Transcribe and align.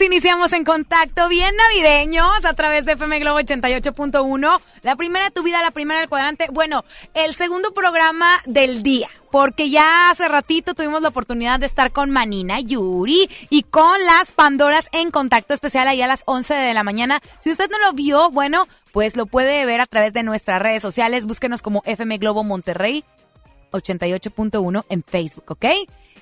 iniciamos 0.00 0.52
en 0.52 0.64
contacto 0.64 1.28
bien 1.28 1.54
navideños 1.56 2.44
a 2.44 2.52
través 2.54 2.84
de 2.84 2.92
FM 2.92 3.18
Globo 3.18 3.40
88.1. 3.40 4.60
La 4.82 4.96
primera 4.96 5.26
de 5.26 5.30
tu 5.30 5.42
vida, 5.42 5.62
la 5.62 5.70
primera 5.70 6.00
del 6.00 6.08
cuadrante. 6.08 6.48
Bueno, 6.52 6.84
el 7.14 7.34
segundo 7.34 7.72
programa 7.72 8.40
del 8.46 8.82
día. 8.82 9.08
Porque 9.30 9.70
ya 9.70 10.10
hace 10.10 10.28
ratito 10.28 10.74
tuvimos 10.74 11.02
la 11.02 11.08
oportunidad 11.08 11.60
de 11.60 11.66
estar 11.66 11.92
con 11.92 12.10
Manina 12.10 12.60
Yuri 12.60 13.28
y 13.50 13.62
con 13.64 14.04
las 14.06 14.32
Pandoras 14.32 14.88
en 14.92 15.10
contacto 15.10 15.52
especial 15.52 15.86
ahí 15.88 16.00
a 16.00 16.06
las 16.06 16.22
11 16.26 16.54
de 16.54 16.74
la 16.74 16.82
mañana. 16.82 17.20
Si 17.38 17.50
usted 17.50 17.68
no 17.70 17.78
lo 17.78 17.92
vio, 17.92 18.30
bueno, 18.30 18.66
pues 18.92 19.16
lo 19.16 19.26
puede 19.26 19.66
ver 19.66 19.80
a 19.80 19.86
través 19.86 20.12
de 20.12 20.22
nuestras 20.22 20.62
redes 20.62 20.80
sociales. 20.80 21.26
Búsquenos 21.26 21.60
como 21.60 21.82
FM 21.84 22.18
Globo 22.18 22.44
Monterrey 22.44 23.04
88.1 23.72 24.84
en 24.88 25.02
Facebook, 25.02 25.44
¿ok? 25.48 25.66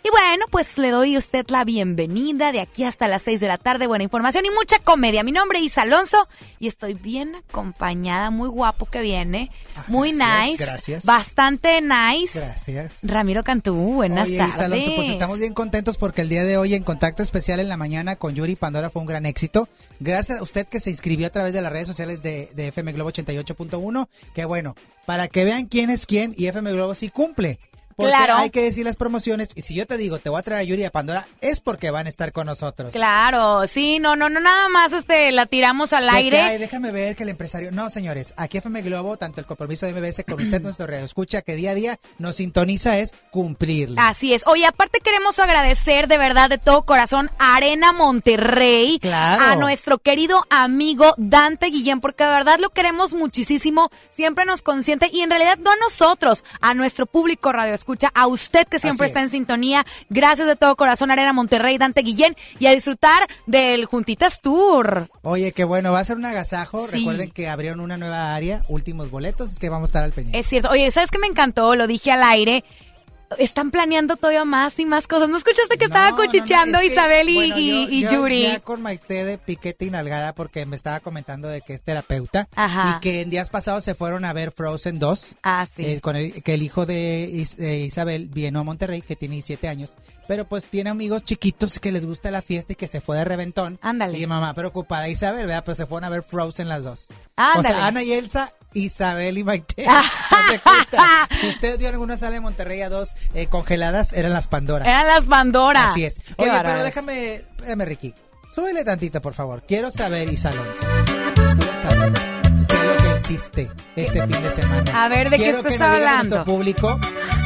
Y 0.07 0.11
bueno, 0.11 0.45
pues 0.53 0.79
le 0.79 0.91
doy 0.91 1.17
a 1.17 1.19
usted 1.19 1.47
la 1.49 1.65
bienvenida 1.65 2.53
de 2.53 2.61
aquí 2.61 2.85
hasta 2.85 3.09
las 3.09 3.23
6 3.23 3.41
de 3.41 3.49
la 3.49 3.59
tarde. 3.59 3.89
Buena 3.89 4.05
información 4.05 4.47
y 4.47 4.51
mucha 4.51 4.79
comedia. 4.79 5.25
Mi 5.25 5.33
nombre 5.33 5.59
es 5.59 5.65
Isa 5.65 5.83
Alonso 5.83 6.29
y 6.61 6.69
estoy 6.69 6.95
bien 6.95 7.35
acompañada. 7.35 8.31
Muy 8.31 8.49
guapo 8.49 8.87
que 8.87 9.01
viene. 9.01 9.51
Ah, 9.75 9.85
Muy 9.89 10.13
gracias, 10.13 10.47
nice. 10.47 10.65
gracias. 10.65 11.05
Bastante 11.05 11.81
nice. 11.81 12.39
Gracias. 12.39 12.93
Ramiro 13.03 13.43
Cantú, 13.43 13.75
buenas 13.75 14.29
Oye, 14.29 14.39
tardes. 14.39 14.55
Isa 14.55 14.65
Alonso, 14.67 14.95
pues 14.95 15.09
estamos 15.09 15.41
bien 15.41 15.55
contentos 15.55 15.99
porque 15.99 16.21
el 16.23 16.29
día 16.29 16.45
de 16.45 16.57
hoy 16.57 16.75
en 16.75 16.85
Contacto 16.85 17.25
Especial 17.25 17.59
en 17.59 17.69
la 17.69 17.77
mañana 17.77 18.15
con 18.15 18.33
Yuri 18.33 18.55
Pandora 18.55 18.91
fue 18.91 19.01
un 19.03 19.07
gran 19.07 19.27
éxito. 19.27 19.69
Gracias 19.99 20.39
a 20.39 20.43
usted 20.45 20.69
que 20.69 20.79
se 20.79 20.91
inscribió 20.91 21.27
a 21.27 21.31
través 21.31 21.53
de 21.53 21.63
las 21.63 21.73
redes 21.73 21.89
sociales 21.89 22.23
de, 22.23 22.49
de 22.55 22.69
FM 22.69 22.93
Globo 22.93 23.11
88.1. 23.11 24.07
Que 24.37 24.45
bueno, 24.45 24.77
para 25.05 25.27
que 25.27 25.43
vean 25.43 25.67
quién 25.67 25.91
es 25.91 26.07
quién 26.07 26.33
y 26.39 26.47
FM 26.47 26.71
Globo 26.71 26.95
sí 26.95 27.09
cumple. 27.09 27.59
Porque 27.97 28.13
Claro. 28.13 28.37
hay 28.37 28.51
que 28.51 28.63
decir 28.63 28.85
las 28.85 28.97
promociones 28.97 29.49
y 29.55 29.63
si 29.63 29.75
yo 29.75 29.87
te 29.87 29.97
digo 29.97 30.19
te 30.19 30.29
voy 30.29 30.39
a 30.39 30.43
traer 30.43 30.61
a 30.61 30.65
Yuri 30.65 30.83
y 30.83 30.85
a 30.85 30.93
Pandora 30.93 31.27
es 31.41 31.61
porque 31.63 31.91
van 31.91 32.07
a 32.07 32.11
estar 32.11 32.31
con 32.33 32.47
nosotros. 32.47 32.93
Claro, 32.93 33.67
sí, 33.67 33.99
no, 33.99 34.17
no, 34.17 34.29
no, 34.29 34.39
nada 34.41 34.69
más 34.69 34.93
este, 34.93 35.33
la 35.33 35.47
tiramos 35.47 35.93
al 35.95 36.09
¿Qué 36.11 36.17
aire. 36.17 36.37
cae? 36.39 36.59
Déjame 36.59 36.91
ver 36.93 37.17
que 37.17 37.23
el 37.23 37.31
empresario. 37.31 37.73
No, 37.73 37.89
señores, 37.89 38.35
aquí 38.37 38.59
FM 38.59 38.83
Globo, 38.83 39.17
tanto 39.17 39.41
el 39.41 39.47
compromiso 39.47 39.87
de 39.87 39.93
MBS 39.95 40.25
con 40.25 40.41
usted, 40.43 40.61
nuestro 40.63 40.87
radio 40.87 41.05
escucha, 41.05 41.41
que 41.43 41.55
día 41.57 41.71
a 41.71 41.75
día 41.75 41.99
nos 42.19 42.37
sintoniza 42.37 42.99
es 42.99 43.15
cumplirle. 43.31 43.97
Así 43.99 44.35
es. 44.35 44.47
Oye, 44.47 44.67
aparte 44.67 45.01
queremos 45.01 45.39
agradecer 45.39 46.07
de 46.07 46.19
verdad 46.19 46.51
de 46.51 46.59
todo 46.59 46.83
corazón 46.85 47.31
a 47.39 47.57
Arena 47.57 47.93
Monterrey, 47.93 48.99
Claro. 49.01 49.43
a 49.43 49.57
nuestro 49.57 49.99
querido 49.99 50.45
amigo 50.51 51.15
Dante 51.17 51.67
Guillén, 51.67 52.01
porque 52.01 52.25
de 52.25 52.31
verdad 52.31 52.59
lo 52.61 52.71
queremos 52.71 53.13
muchísimo, 53.15 53.91
siempre 54.11 54.45
nos 54.45 54.61
consiente 54.63 55.09
y 55.13 55.21
en 55.23 55.31
realidad 55.31 55.59
no 55.59 55.71
a 55.71 55.77
nosotros, 55.77 56.45
a 56.61 56.75
nuestro 56.75 57.07
público 57.07 57.53
radio 57.53 57.73
escucha, 57.73 57.86
a 58.15 58.27
usted 58.27 58.67
que 58.67 58.79
siempre 58.79 59.07
Así 59.07 59.11
está 59.11 59.21
es. 59.21 59.27
en 59.27 59.31
sintonía. 59.31 59.85
Gracias 60.11 60.47
de 60.47 60.57
todo 60.57 60.77
corazón 60.77 61.11
Arena 61.11 61.33
Monterrey, 61.33 61.79
Dante 61.79 62.03
Guillén 62.03 62.37
y 62.59 62.67
a 62.67 62.73
disfrutar 62.73 63.27
del 63.47 63.85
Juntitas 63.87 64.41
Tour. 64.41 65.09
Oye, 65.23 65.53
qué 65.53 65.65
bueno, 65.65 65.93
va 65.93 66.01
a 66.01 66.05
ser 66.05 66.17
un 66.17 66.25
agasajo. 66.25 66.87
Sí. 66.89 66.99
Recuerden 66.99 67.31
que 67.31 67.49
abrieron 67.49 67.81
una 67.81 67.97
nueva 67.97 68.35
área, 68.35 68.65
últimos 68.69 69.11
boletos, 69.11 69.53
es 69.53 69.59
que 69.59 69.69
vamos 69.69 69.89
a 69.89 69.91
estar 69.91 70.05
al 70.05 70.13
pendiente. 70.13 70.39
Es 70.39 70.47
cierto. 70.47 70.71
Oye, 70.71 70.91
¿sabes 70.91 71.11
qué 71.11 71.19
me 71.19 71.27
encantó? 71.27 71.75
Lo 71.75 71.87
dije 71.87 72.13
al 72.13 72.23
aire. 72.23 72.65
Están 73.39 73.73
planeando 73.73 74.17
todavía 74.17 74.45
más 74.45 74.79
y 74.79 74.87
más 74.87 75.09
cosas. 75.09 75.29
¿No 75.29 75.37
escuchaste 75.37 75.77
que 75.77 75.87
No, 75.89 75.95
estaba 75.95 76.11
no, 76.11 76.17
no, 76.17 76.23
cuchicheando 76.23 76.79
que, 76.79 76.87
Isabel 76.87 77.29
y, 77.29 77.35
bueno, 77.35 77.59
y- 77.59 77.69
yo- 77.69 77.91
y 77.91 78.03
yo 78.03 78.11
Yuri? 78.13 78.43
Ya 78.45 78.61
con 78.61 78.83
Maite 78.83 79.25
de 79.25 79.37
piquete 79.37 79.85
y 79.87 79.91
nalgada 79.91 80.33
porque 80.35 80.65
me 80.65 80.77
estaba 80.77 81.01
comentando 81.01 81.49
de 81.49 81.61
que 81.61 81.75
es 81.75 81.83
terapeuta 81.83 82.49
Ajá. 82.55 82.97
y 82.97 83.01
que 83.01 83.23
en 83.23 83.31
días 83.31 83.51
pasados 83.51 83.83
se 83.85 83.97
fueron 83.97 84.25
a 84.25 84.33
ver 84.33 84.53
Frozen 84.53 85.01
2. 85.01 85.37
Ah, 85.43 85.67
sí. 85.75 85.85
eh, 85.85 86.01
con 86.01 86.15
el, 86.15 86.41
que 86.45 86.55
el 86.55 86.63
hijo 86.63 86.87
de, 86.87 87.29
Is- 87.33 87.57
de 87.57 87.79
Isabel 87.81 88.29
vino 88.29 88.61
a 88.61 88.63
Monterrey, 88.63 89.03
que 89.03 89.17
tiene 89.17 89.35
17 89.35 89.67
años, 89.67 89.97
pero 90.29 90.49
pues 90.49 90.69
tiene 90.69 90.91
amigos 90.91 91.25
chiquitos 91.25 91.81
que 91.81 91.91
les 91.91 92.07
gusta 92.07 92.31
la 92.31 92.43
fiesta 92.43 92.75
y 92.75 92.77
que 92.77 92.87
se 92.87 93.01
fue 93.01 93.17
de 93.17 93.25
reventón. 93.25 93.81
Ándale. 93.83 94.19
Y 94.19 94.27
mamá 94.29 94.55
preocupada, 94.55 95.09
Isabel, 95.09 95.47
¿verdad? 95.47 95.65
Pero 95.65 95.75
se 95.75 95.87
fueron 95.87 96.05
a 96.05 96.11
ver 96.11 96.23
Frozen 96.23 96.69
las 96.69 96.85
dos. 96.85 97.09
Ándale. 97.35 97.75
O 97.75 97.79
sea, 97.79 97.87
Ana 97.89 98.03
y 98.05 98.13
Elsa, 98.13 98.53
Isabel 98.75 99.39
y 99.39 99.45
Maite. 99.45 99.87
Si 101.41 101.49
usted 101.49 101.77
vio 101.79 101.89
en 101.89 101.95
alguna 101.95 102.17
sala 102.17 102.33
de 102.33 102.41
Monterrey 102.41 102.81
a 102.83 102.89
dos 102.89 103.15
eh, 103.35 103.47
congeladas, 103.49 104.13
eran 104.13 104.33
las 104.33 104.47
Pandora. 104.49 104.87
Eran 104.87 105.07
las 105.07 105.27
Pandora. 105.27 105.91
Así 105.91 106.05
es. 106.05 106.21
Qué 106.21 106.35
Oye, 106.39 106.53
pero 106.63 106.85
déjame, 106.85 107.35
espérame, 107.35 107.85
Ricky. 107.85 108.15
Súbele 108.55 108.85
tantito, 108.85 109.21
por 109.21 109.35
favor. 109.35 109.65
Quiero 109.67 109.91
saber, 109.91 110.29
Isa 110.33 110.51
Alonso. 110.51 110.85
Quiero 111.35 111.83
saber. 111.83 112.13
Sé 112.57 112.73
lo 112.75 113.03
que 113.03 113.17
hiciste 113.19 113.71
este 113.97 114.27
fin 114.27 114.43
de 114.43 114.51
semana. 114.51 115.05
A 115.05 115.09
ver, 115.09 115.29
¿de 115.31 115.37
qué 115.37 115.43
Quiero 115.45 115.59
estás 115.59 115.77
que 115.77 115.83
hablando? 115.83 116.37
nuestro 116.37 116.45
público 116.45 116.99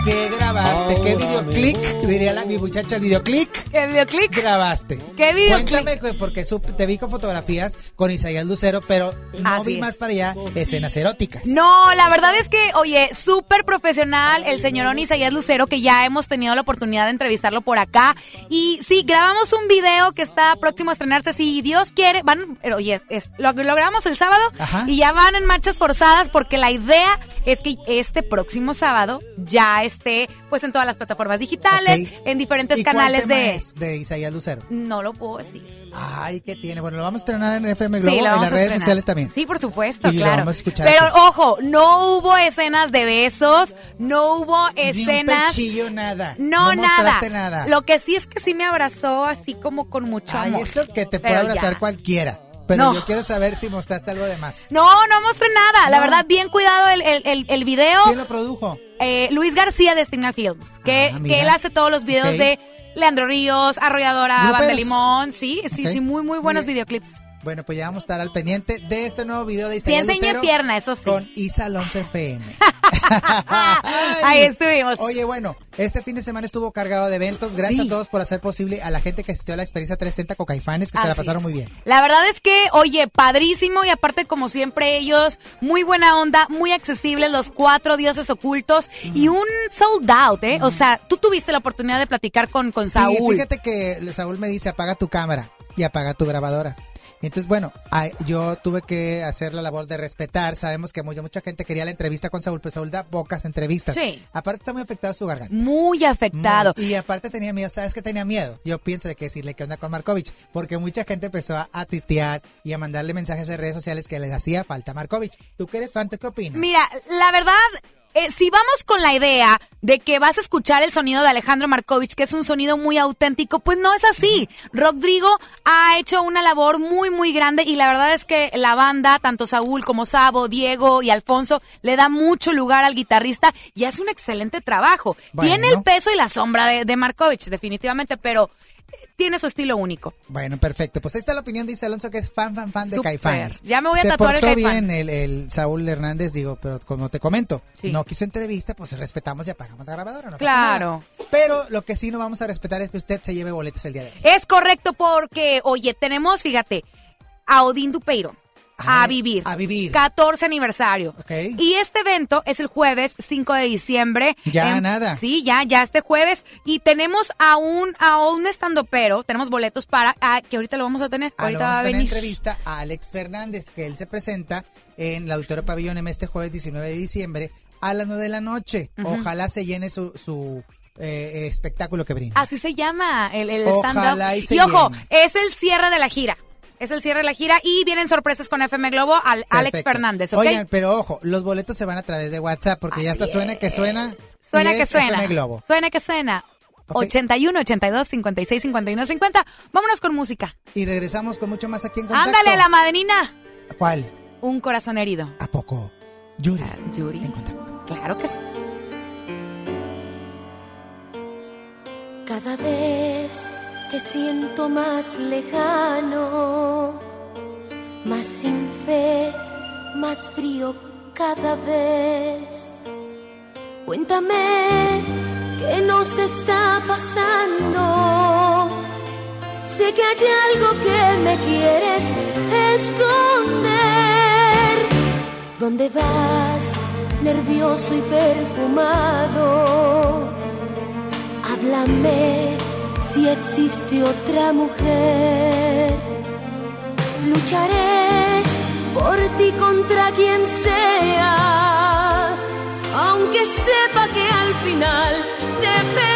qué 0.05 0.31
grabaste, 0.39 1.01
qué 1.03 1.17
videoclip, 1.17 1.77
diría 2.07 2.33
la, 2.33 2.45
mi 2.45 2.57
muchacha, 2.59 2.97
el 2.97 3.03
videoclip 3.03 3.51
¿Qué 3.71 3.87
videoclip? 3.87 4.35
grabaste. 4.35 4.99
¿Qué 5.17 5.33
videoclip? 5.35 5.69
Cuéntame, 5.69 5.97
pues, 5.99 6.15
porque 6.17 6.45
te 6.77 6.87
vi 6.87 6.99
con 6.99 7.11
fotografías 7.11 7.77
con 7.97 8.11
Isaías 8.11 8.47
Lucero, 8.47 8.81
pero 8.87 9.15
no 9.39 9.49
Así 9.55 9.67
vi 9.67 9.75
es. 9.75 9.81
más 9.81 9.97
para 9.99 10.13
allá 10.13 10.35
escenas 10.55 10.97
eróticas. 10.97 11.45
No, 11.47 11.95
la 11.95 12.09
verdad 12.09 12.35
es 12.39 12.49
que, 12.49 12.59
oye, 12.75 13.11
súper 13.15 13.65
profesional 13.65 14.43
el 14.47 14.61
señor 14.61 14.99
Isaías 14.99 15.33
Lucero, 15.33 15.67
que 15.67 15.81
ya 15.81 16.05
hemos 16.05 16.29
tenido 16.29 16.55
la 16.55 16.63
oportunidad 16.63 17.05
de 17.05 17.11
entrevistarlo 17.11 17.61
por 17.61 17.79
acá. 17.79 18.17
Y 18.49 18.81
sí, 18.83 19.03
grabamos 19.07 19.53
un 19.53 19.69
video 19.69 20.13
que 20.13 20.23
está 20.23 20.57
próximo 20.57 20.91
a 20.91 20.93
estrenarse, 20.95 21.33
si 21.33 21.61
Dios 21.63 21.93
quiere. 21.93 22.23
Van, 22.23 22.57
pero, 22.63 22.77
oye, 22.77 23.01
es- 23.11 23.29
lo, 23.39 23.53
lo 23.53 23.75
grabamos 23.75 24.07
el 24.07 24.17
sábado 24.17 24.43
Ajá. 24.59 24.85
y 24.87 24.97
ya 24.97 25.13
van 25.13 25.35
en 25.35 25.45
marchas 25.47 25.77
forzadas 25.79 26.29
porque 26.29 26.59
la 26.59 26.71
idea 26.71 27.21
es 27.47 27.61
que 27.61 27.77
este 27.87 28.23
próximo 28.23 28.75
sábado 28.75 29.21
ya 29.37 29.85
esté 29.91 30.29
pues 30.49 30.65
en 30.65 30.73
todas 30.73 30.87
las 30.87 30.97
plataformas 30.97 31.39
digitales, 31.39 32.09
en 32.25 32.39
diferentes 32.39 32.79
¿Y 32.79 32.85
cuál 32.85 32.97
canales 32.97 33.23
tema 33.23 33.35
de... 33.35 33.55
es 33.55 33.75
de 33.75 33.97
Isaías 33.97 34.33
Lucero? 34.33 34.63
No 34.71 35.03
lo 35.03 35.13
puedo 35.13 35.39
decir. 35.39 35.67
Ay, 35.93 36.41
¿qué 36.41 36.55
tiene? 36.55 36.81
Bueno, 36.81 36.99
lo 36.99 37.03
vamos 37.03 37.19
a 37.19 37.23
estrenar 37.23 37.57
en 37.57 37.67
FM 37.67 37.99
Globo, 38.01 38.17
Sí, 38.17 38.23
lo 38.23 38.35
en 38.35 38.41
las 38.43 38.51
redes 38.53 38.75
sociales 38.75 39.05
también. 39.05 39.31
Sí, 39.35 39.45
por 39.45 39.59
supuesto, 39.59 40.09
Y 40.09 40.13
lo 40.15 40.21
claro. 40.21 40.37
vamos 40.39 40.55
a 40.55 40.59
escuchar 40.59 40.87
Pero 40.87 41.05
aquí. 41.07 41.17
ojo, 41.19 41.59
no 41.63 42.17
hubo 42.19 42.37
escenas 42.37 42.93
de 42.93 43.05
besos, 43.05 43.75
no 43.99 44.37
hubo 44.37 44.71
Ni 44.71 44.83
un 44.83 44.89
escenas. 44.89 45.53
pechillo, 45.53 45.91
nada. 45.91 46.37
No, 46.39 46.75
nada. 46.75 46.87
mostraste 46.97 47.31
nada. 47.31 47.67
Lo 47.67 47.83
que 47.83 47.99
sí 47.99 48.15
es 48.15 48.27
que 48.27 48.39
sí 48.39 48.55
me 48.55 48.65
abrazó 48.65 49.25
así 49.25 49.55
como 49.55 49.91
con 49.91 50.05
mucho 50.09 50.39
Ay, 50.39 50.51
amor. 50.55 50.63
eso 50.69 50.87
que 50.87 51.07
te 51.07 51.19
puede 51.19 51.35
Pero 51.35 51.49
abrazar 51.49 51.73
ya. 51.75 51.79
cualquiera. 51.81 52.39
Pero 52.71 52.85
No. 52.85 52.95
yo 52.95 53.05
quiero 53.05 53.23
saber 53.25 53.57
si 53.57 53.69
mostraste 53.69 54.11
algo 54.13 54.25
de 54.25 54.37
más. 54.39 54.67
No, 54.71 55.07
no 55.09 55.21
mostré 55.23 55.49
nada. 55.55 55.91
La 55.91 56.01
verdad, 56.01 56.25
bien 56.27 56.49
cuidado 56.49 56.89
el, 56.89 57.03
el, 57.03 57.23
el, 57.27 57.47
el 57.49 57.65
video. 57.65 58.01
¿Quién 58.05 58.19
lo 58.19 58.27
produjo? 58.27 58.79
Eh, 59.01 59.29
Luis 59.33 59.55
García 59.55 59.95
de 59.95 60.05
Stigma 60.05 60.33
Films, 60.33 60.69
que, 60.85 61.11
Ah, 61.15 61.19
que 61.25 61.41
él 61.41 61.49
hace 61.49 61.71
todos 61.71 61.91
los 61.91 62.05
videos 62.05 62.39
de 62.39 62.59
Leandro 62.95 63.27
Ríos, 63.27 63.77
Arrolladora, 63.79 64.37
Banda 64.37 64.59
Gruperos. 64.59 64.77
Limón. 64.77 65.33
Sí, 65.33 65.63
sí, 65.75 65.87
sí, 65.87 66.01
muy, 66.01 66.23
muy 66.23 66.39
buenos 66.39 66.65
videoclips. 66.65 67.13
Bueno, 67.43 67.65
pues 67.65 67.79
ya 67.79 67.87
vamos 67.87 68.03
a 68.03 68.05
estar 68.05 68.21
al 68.21 68.33
pendiente 68.33 68.81
de 68.81 69.07
este 69.07 69.25
nuevo 69.25 69.45
video 69.47 69.69
de 69.71 69.81
Sí, 69.81 69.95
enseñé 69.95 70.19
Lucero 70.19 70.41
pierna, 70.43 70.77
eso 70.77 70.95
sí. 70.95 71.03
Con 71.05 71.31
Isa 71.37 71.67
Alonso 71.67 71.99
FM. 71.99 72.45
Ahí 74.25 74.41
estuvimos. 74.43 74.99
Oye, 75.01 75.25
bueno, 75.25 75.57
este 75.79 76.03
fin 76.03 76.15
de 76.17 76.23
semana 76.23 76.45
estuvo 76.47 76.71
cargado 76.73 77.07
de 77.09 77.17
eventos. 77.17 77.55
Gracias 77.55 77.81
Sí. 77.83 77.87
a 77.87 77.91
todos 77.91 78.09
por 78.09 78.21
hacer 78.21 78.41
posible 78.41 78.83
a 78.83 78.91
la 78.91 79.01
gente 79.01 79.25
que 79.25 79.33
asistió 79.33 79.55
a 79.55 79.57
la 79.57 79.63
experiencia 79.63 79.97
360 79.97 80.35
con 80.35 80.45
Caifanes, 80.47 80.93
que 80.93 80.99
se 81.01 81.07
la 81.09 81.15
pasaron 81.15 81.41
es. 81.41 81.43
muy 81.45 81.53
bien. 81.55 81.69
La 81.85 82.03
verdad 82.03 82.29
es 82.29 82.41
que, 82.41 82.65
oye, 82.73 83.09
padrísimo 83.09 83.85
y 83.85 83.89
aparte 83.89 84.27
como 84.27 84.49
siempre 84.49 84.97
ellos, 84.99 85.41
muy 85.61 85.83
buena 85.83 86.19
onda, 86.19 86.47
muy 86.51 86.73
accesibles, 86.73 87.31
los 87.31 87.51
cuatro 87.51 87.97
dioses 87.97 88.29
ocultos 88.31 88.91
y 89.15 89.29
un 89.29 89.47
sold 89.71 90.11
out, 90.11 90.45
¿eh? 90.45 90.59
O 90.63 90.71
sea, 90.71 91.01
tú 91.09 91.17
tuviste 91.17 91.53
la 91.53 91.59
oportunidad 91.59 91.99
de 91.99 92.07
platicar 92.07 92.49
con, 92.49 92.71
con 92.73 92.87
Sí, 92.87 92.93
Saúl. 92.93 93.35
fíjate 93.35 93.59
que 93.59 93.99
Saúl 94.13 94.39
me 94.39 94.49
dice 94.49 94.69
apaga 94.69 94.95
tu 94.95 95.09
cámara 95.09 95.49
y 95.77 95.85
apaga 95.85 96.13
tu 96.15 96.27
grabadora. 96.27 96.77
Entonces, 97.23 97.47
bueno, 97.47 97.73
yo 98.27 98.57
tuve 98.57 98.83
que 98.83 99.23
hacer 99.25 99.53
la 99.53 99.63
labor 99.63 99.87
de 99.87 99.97
respetar. 99.97 100.57
Sabemos 100.57 100.93
que 100.93 101.03
mucha, 101.03 101.21
mucha 101.21 101.41
gente 101.41 101.65
quería 101.65 101.85
la 101.85 101.91
entrevista 101.91 102.31
con 102.31 102.43
Saúl, 102.43 102.61
pero 102.61 102.73
Saúl 102.73 102.91
da 102.91 103.05
pocas 103.05 103.45
entrevistas. 103.45 103.95
Sí. 103.95 104.23
Aparte 104.33 104.61
está 104.61 104.73
muy 104.73 104.83
afectado 104.83 105.13
su 105.13 105.27
garganta. 105.27 105.53
Muy 105.55 106.05
afectado. 106.05 106.73
Muy. 106.77 106.87
Y 106.87 106.95
aparte 106.95 107.29
tenía 107.29 107.53
miedo, 107.53 107.69
¿sabes 107.69 107.93
qué 107.93 108.03
tenía 108.03 108.25
miedo? 108.25 108.59
Yo 108.65 108.79
pienso 108.79 109.09
de 109.09 109.17
que 109.17 109.27
decirle 109.27 109.55
qué 109.55 109.65
onda 109.65 109.77
con 109.77 109.91
Markovich, 109.91 110.33
porque 110.53 110.79
mucha 110.79 111.05
gente 111.05 111.27
empezó 111.27 111.57
a, 111.57 111.69
a 111.73 111.85
tuitear 111.85 112.43
y 112.65 112.73
a 112.73 112.79
mandarle 112.79 113.13
mensajes 113.13 113.49
en 113.49 113.59
redes 113.59 113.75
sociales 113.75 114.09
que 114.09 114.19
les 114.19 114.33
hacía 114.33 114.65
falta 114.65 114.95
Markovich. 114.95 115.37
¿Tú 115.57 115.67
que 115.67 115.79
eres 115.79 115.93
fan, 115.93 116.09
¿tú 116.09 116.17
qué 116.19 116.27
opinas? 116.27 116.59
Mira, 116.59 116.81
la 117.19 117.33
verdad, 117.33 117.53
eh, 118.15 118.31
si 118.31 118.51
vamos 118.51 118.85
con 118.85 119.01
la 119.03 119.15
idea 119.15 119.61
de 119.83 119.99
que 120.01 120.19
vas 120.19 120.37
a 120.37 120.41
escuchar 120.41 120.83
el 120.83 120.91
sonido 120.91 121.23
de 121.23 121.29
Alejandro 121.29 121.69
Markovich, 121.69 122.15
que 122.15 122.25
es 122.25 122.33
un 122.33 122.45
sonido 122.45 122.77
muy 122.77 122.99
auténtico, 122.99 123.61
pues 123.61 123.79
no 123.79 123.95
es 123.95 124.05
así. 124.05 124.49
Rodrigo 124.73 125.29
ha 125.65 125.99
hecho 125.99 126.23
una 126.23 126.43
labor 126.43 126.79
muy, 126.79 127.11
muy 127.11 127.33
grande 127.33 127.63
y 127.63 127.77
la 127.77 127.87
verdad 127.87 128.13
es 128.13 128.25
que 128.25 128.51
la 128.55 128.75
banda, 128.75 129.19
tanto 129.21 129.47
Saúl 129.47 129.85
como 129.85 130.07
Sabo, 130.07 130.49
Diego 130.49 131.03
y 131.03 131.11
Alfonso, 131.11 131.63
le 131.83 131.97
da 131.97 132.09
mucho 132.09 132.53
lugar 132.53 132.85
al 132.85 132.95
guitarrista 132.95 133.55
y 133.75 133.85
hace 133.85 134.03
un 134.03 134.09
excelente 134.09 134.61
trabajo. 134.61 135.17
Bueno. 135.33 135.51
Tiene 135.51 135.71
el 135.71 135.83
peso 135.83 136.11
y 136.11 136.17
la 136.17 136.29
sombra 136.29 136.67
de, 136.67 136.85
de 136.85 136.97
Markovich, 136.97 137.47
definitivamente, 137.47 138.17
pero 138.17 138.51
tiene 139.21 139.39
su 139.39 139.47
estilo 139.47 139.77
único. 139.77 140.15
Bueno, 140.29 140.57
perfecto. 140.57 141.03
Pues 141.03 141.15
ahí 141.15 141.19
está 141.19 141.35
la 141.35 141.43
opinión 141.43 141.67
de 141.67 141.75
Isa 141.75 141.85
Alonso, 141.85 142.11
que 142.11 142.17
es 142.17 142.31
fan, 142.33 142.55
fan, 142.55 142.73
fan 142.73 142.89
de. 142.89 142.99
Caifanes. 143.03 143.61
Ya 143.63 143.83
me 143.83 143.91
voy 143.91 143.99
a 143.99 144.03
Se 144.03 144.09
tatuar 144.09 144.37
el 144.37 144.41
portó 144.41 144.55
Caifán. 144.55 144.87
bien 144.87 144.91
el, 144.91 145.11
el 145.11 145.51
Saúl 145.53 145.87
Hernández, 145.87 146.33
digo, 146.33 146.57
pero 146.63 146.81
como 146.81 147.11
te 147.11 147.21
comento, 147.21 147.61
Sí. 147.83 147.93
no 147.93 148.03
quiso 148.05 148.25
entrevista, 148.25 148.73
pues 148.75 148.97
respetamos 148.99 149.47
y 149.47 149.51
apagamos 149.51 149.87
la 149.87 149.93
grabadora. 149.93 150.31
No 150.31 150.39
Claro. 150.39 151.05
Pero 151.31 151.67
lo 151.69 151.83
que 151.83 151.97
sí 151.97 152.11
no 152.11 152.19
vamos 152.19 152.41
a 152.41 152.47
respetar 152.47 152.81
es 152.81 152.89
que 152.89 152.97
usted 152.97 153.21
se 153.23 153.35
lleve 153.35 153.53
boletos 153.53 153.85
el 153.85 153.93
día 153.93 154.05
de 154.05 154.09
hoy. 154.11 154.19
Es 154.25 154.47
correcto 154.47 154.95
porque, 154.95 155.61
oye, 155.65 155.93
tenemos, 155.93 156.41
fíjate, 156.43 156.83
a 157.47 157.63
Odín 157.65 157.93
Dupeiro. 157.93 158.35
A 158.87 159.07
vivir. 159.07 159.43
a 159.47 159.57
vivir. 159.57 159.93
14 159.93 160.45
aniversario. 160.45 161.15
Ok. 161.19 161.31
Y 161.59 161.75
este 161.75 162.01
evento 162.01 162.43
es 162.47 162.61
el 162.61 162.67
jueves 162.67 163.15
5 163.19 163.53
de 163.55 163.65
diciembre. 163.65 164.37
Ya, 164.45 164.81
nada. 164.81 165.17
Sí, 165.17 165.43
ya, 165.43 165.63
ya 165.65 165.83
este 165.83 166.01
jueves. 166.01 166.45
Y 166.65 166.81
tenemos 166.81 167.33
a 167.39 167.57
un, 167.57 167.95
a 167.99 168.19
un 168.19 168.47
estandopero. 168.47 169.23
Tenemos 169.23 169.51
boletos 169.51 169.87
para, 169.87 170.17
ah, 170.21 170.41
que 170.49 170.57
ahorita 170.57 170.77
lo 170.77 170.85
vamos 170.85 171.03
a 171.03 171.09
tener. 171.09 171.33
Ah, 171.37 171.45
ahorita 171.45 171.61
vamos 171.61 171.75
va 171.77 171.81
a 171.81 171.83
venir. 171.83 172.03
entrevista 172.03 172.59
a 172.65 172.81
Alex 172.81 173.11
Fernández, 173.11 173.71
que 173.71 173.87
él 173.87 173.97
se 173.97 174.07
presenta 174.07 174.65
en 174.97 175.25
el 175.25 175.33
Auditorio 175.33 175.65
Pabellón 175.65 175.99
M 175.99 176.11
este 176.11 176.27
jueves 176.27 176.53
19 176.53 176.89
de 176.89 176.95
diciembre 176.97 177.51
a 177.81 177.95
las 177.95 178.07
9 178.07 178.23
de 178.23 178.29
la 178.29 178.41
noche. 178.41 178.91
Ojalá 179.03 179.49
se 179.49 179.65
llene 179.65 179.91
su, 179.91 180.13
su 180.13 180.63
eh, 180.99 181.47
espectáculo 181.47 182.05
que 182.05 182.15
brinda. 182.15 182.41
Así 182.41 182.59
se 182.59 182.75
llama 182.75 183.31
el, 183.33 183.51
el 183.51 183.67
stand-up. 183.67 184.21
y 184.51 184.59
ojo, 184.61 184.91
llene. 184.91 185.07
es 185.11 185.35
el 185.35 185.53
cierre 185.53 185.91
de 185.91 185.99
la 185.99 186.09
gira. 186.09 186.37
Es 186.81 186.91
el 186.91 187.03
cierre 187.03 187.19
de 187.19 187.25
la 187.25 187.35
gira 187.35 187.61
y 187.63 187.85
vienen 187.85 188.09
sorpresas 188.09 188.49
con 188.49 188.63
FM 188.63 188.89
Globo 188.89 189.15
al 189.23 189.45
Alex. 189.51 189.85
Fernández. 189.85 190.33
Oigan, 190.33 190.67
pero 190.71 190.99
ojo, 190.99 191.21
los 191.23 191.43
boletos 191.43 191.77
se 191.77 191.85
van 191.85 191.99
a 191.99 192.03
través 192.03 192.31
de 192.31 192.41
WhatsApp 192.41 192.81
porque 192.81 193.03
ya 193.03 193.13
está 193.13 193.29
suena 193.29 193.57
que 193.57 193.69
suena. 193.71 194.15
Suena 194.41 194.73
y 194.73 194.77
que 194.79 194.83
es 194.85 194.89
suena. 194.89 195.09
FM 195.09 195.27
Globo. 195.29 195.61
Suena 195.65 195.91
que 195.91 196.01
suena. 196.01 196.43
Ok. 196.89 197.03
81, 197.03 197.61
82, 197.61 198.09
56, 198.09 198.63
51, 198.63 199.07
50. 199.07 199.47
Vámonos 199.73 200.01
con 200.01 200.15
música. 200.15 200.57
Y 200.75 200.87
regresamos 200.87 201.39
con 201.39 201.51
mucho 201.51 201.69
más 201.69 201.85
aquí 201.85 202.01
en 202.01 202.07
contacto. 202.07 202.31
Ándale, 202.31 202.57
la 202.57 202.71
madenina. 202.71 203.35
¿Cuál? 203.77 204.03
Un 204.41 204.61
corazón 204.61 204.97
herido. 204.97 205.31
¿A 205.39 205.47
poco? 205.49 205.93
Yuri. 206.39 206.65
Yuri. 206.97 207.19
En 207.19 207.31
contacto. 207.31 207.85
Claro 207.87 208.17
que 208.17 208.27
sí. 208.27 208.39
Cada 212.27 212.57
vez 212.57 213.51
te 213.91 213.99
siento 213.99 214.69
más 214.69 215.19
lejano, 215.19 216.60
más 218.11 218.27
sin 218.27 218.69
fe, 218.85 219.33
más 219.95 220.31
frío 220.31 220.75
cada 221.15 221.55
vez. 221.55 222.75
Cuéntame 223.87 225.01
qué 225.61 225.81
nos 225.83 226.19
está 226.19 226.83
pasando. 226.89 228.69
Sé 229.65 229.95
que 229.95 230.03
hay 230.03 230.23
algo 230.49 230.71
que 230.87 231.01
me 231.27 231.35
quieres 231.49 232.05
esconder. 232.75 233.79
¿Dónde 235.61 235.89
vas, 235.91 236.65
nervioso 237.23 237.95
y 237.95 238.03
perfumado? 238.17 239.49
Háblame 241.49 242.57
si 243.01 243.29
existe 243.29 244.03
otra 244.03 244.53
mujer. 244.53 246.20
Lucharé 247.29 248.43
por 248.95 249.17
ti 249.37 249.53
contra 249.59 250.11
quien 250.13 250.47
sea, 250.49 252.35
aunque 252.97 253.45
sepa 253.45 254.09
que 254.15 254.23
al 254.23 254.55
final 254.65 255.15
te 255.61 256.10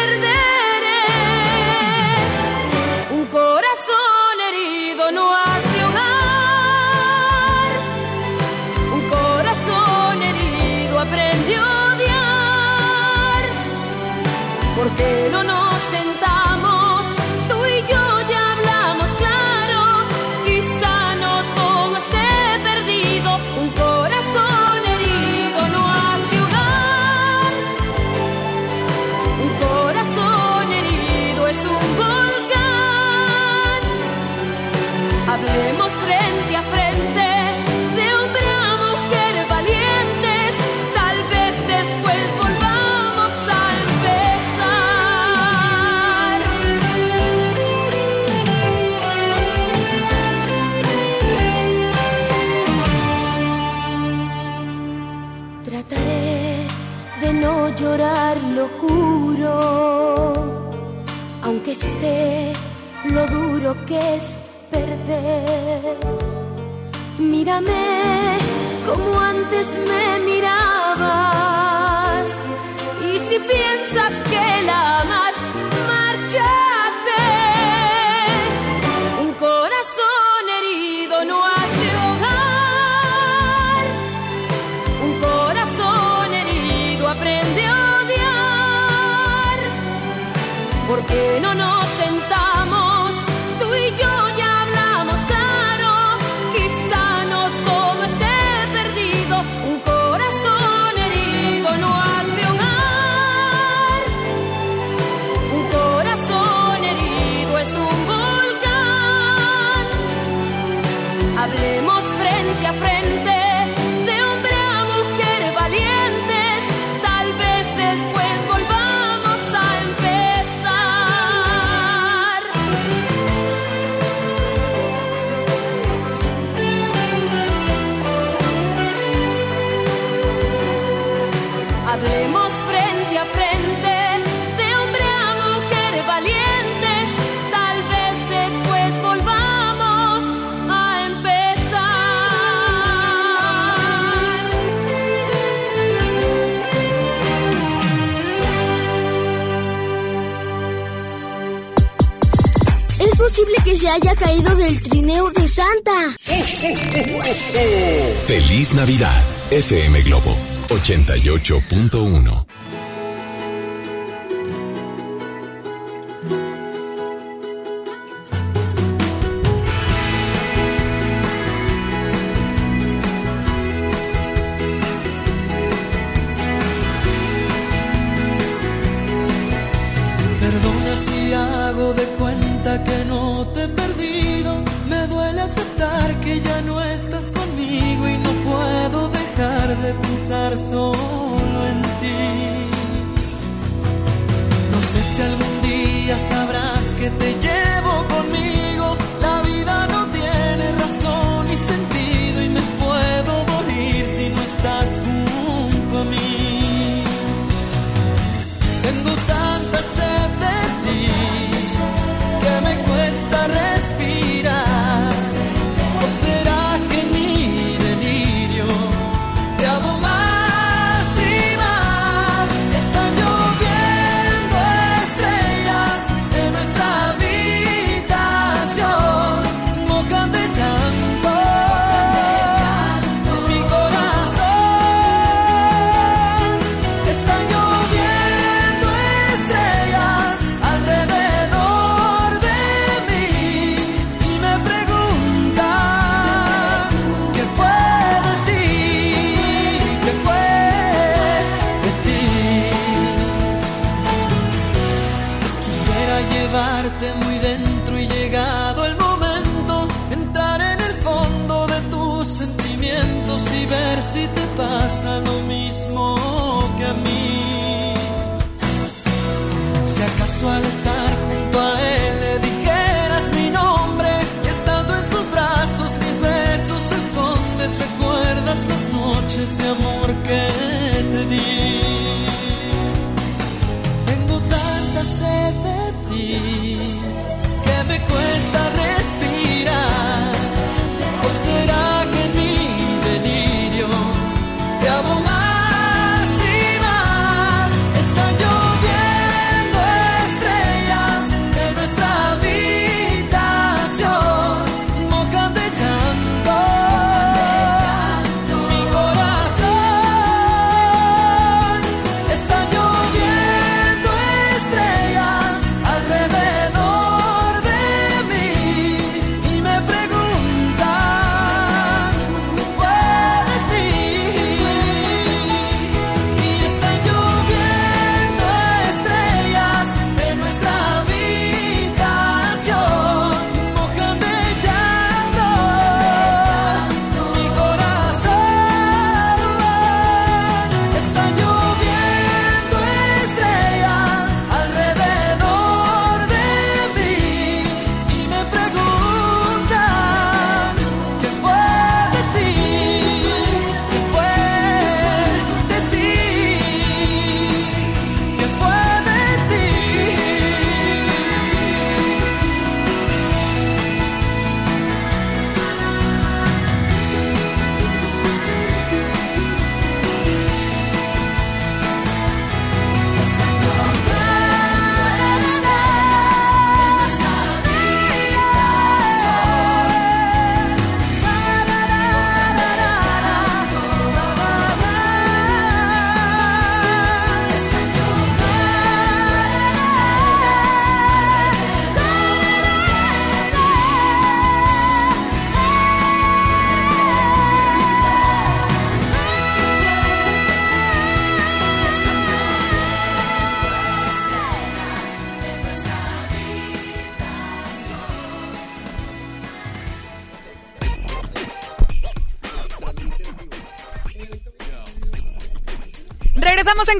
sé 61.75 62.53
lo 63.05 63.27
duro 63.27 63.75
que 63.85 64.15
es 64.15 64.39
perder. 64.71 65.97
Mírame 67.19 68.37
como 68.85 69.19
antes 69.19 69.77
me 69.87 70.19
mirabas, 70.31 71.59
y 73.11 73.17
si 73.19 73.39
piensas 73.39 74.13
que 74.29 74.63
la 74.65 74.94
se 153.85 153.91
haya 153.91 154.15
caído 154.15 154.55
del 154.55 154.81
trineo 154.81 155.29
de 155.29 155.47
Santa. 155.47 156.15
Feliz 158.25 158.73
Navidad, 158.73 159.23
FM 159.51 160.01
Globo 160.01 160.35
88.1. 160.69 162.45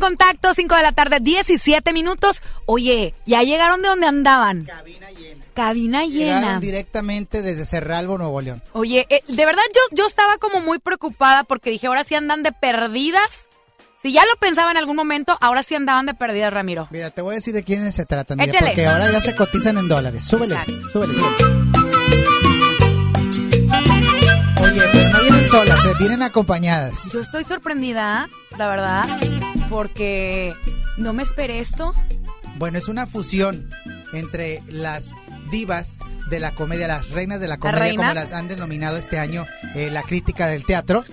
contacto, 0.06 0.54
5 0.54 0.76
de 0.76 0.84
la 0.84 0.92
tarde, 0.92 1.18
17 1.20 1.92
minutos. 1.92 2.44
Oye, 2.68 3.16
ya 3.26 3.42
llegaron 3.42 3.82
de 3.82 3.88
donde 3.88 4.06
andaban. 4.06 4.66
Cabina 4.66 5.10
llena. 5.10 5.46
Cabina 5.56 6.06
llena. 6.06 6.40
Llegaron 6.40 6.60
directamente 6.60 7.42
desde 7.42 7.66
Cerralbo, 7.66 8.18
Nuevo 8.20 8.40
León. 8.40 8.62
Oye, 8.74 9.08
eh, 9.10 9.22
de 9.28 9.46
verdad 9.48 9.64
yo, 9.74 9.82
yo 9.96 10.06
estaba 10.06 10.38
como 10.38 10.60
muy 10.60 10.78
preocupada 10.78 11.44
porque 11.44 11.72
dije, 11.72 11.88
ahora 11.88 12.04
sí 12.04 12.14
andan 12.14 12.44
de 12.44 12.52
perdidas. 12.52 13.48
Si 14.04 14.12
ya 14.12 14.22
lo 14.32 14.36
pensaba 14.40 14.70
en 14.70 14.78
algún 14.78 14.96
momento, 14.96 15.36
ahora 15.42 15.64
sí 15.64 15.74
andaban 15.74 16.06
de 16.06 16.14
perdidas, 16.14 16.54
Ramiro. 16.54 16.88
Mira, 16.92 17.10
te 17.10 17.24
voy 17.24 17.32
a 17.34 17.36
decir 17.38 17.56
de 17.56 17.64
quiénes 17.64 17.96
se 17.96 18.06
tratan. 18.06 18.38
mira, 18.38 18.52
Échale. 18.52 18.68
porque 18.68 18.86
ahora 18.86 19.12
ya 19.12 19.22
se 19.22 19.36
cotizan 19.36 19.80
en 19.80 19.88
dólares. 19.88 20.24
Súbele, 20.24 20.56
súbele, 20.94 21.16
súbele. 21.16 22.26
Oye, 24.62 24.82
pero 24.92 25.10
no 25.10 25.22
vienen 25.22 25.48
solas, 25.50 25.86
eh, 25.86 25.94
vienen 25.98 26.22
acompañadas. 26.22 27.12
Yo 27.12 27.22
estoy 27.22 27.44
sorprendida, 27.44 28.30
la 28.58 28.68
verdad, 28.68 29.06
porque 29.70 30.54
no 30.98 31.14
me 31.14 31.24
esperé 31.24 31.60
esto. 31.60 31.94
Bueno, 32.58 32.78
es 32.78 32.88
una 32.88 33.06
fusión 33.06 33.70
entre 34.14 34.62
las 34.68 35.14
divas 35.52 36.00
de 36.30 36.40
la 36.40 36.52
comedia, 36.52 36.88
las 36.88 37.10
reinas 37.10 37.40
de 37.40 37.48
la 37.48 37.58
comedia, 37.58 37.96
como 37.96 38.14
las 38.14 38.34
han 38.34 38.48
denominado 38.48 38.98
este 38.98 39.20
año 39.20 39.46
eh, 39.76 39.90
la 39.92 40.04
crítica 40.04 40.48
del 40.48 40.66
teatro. 40.66 41.04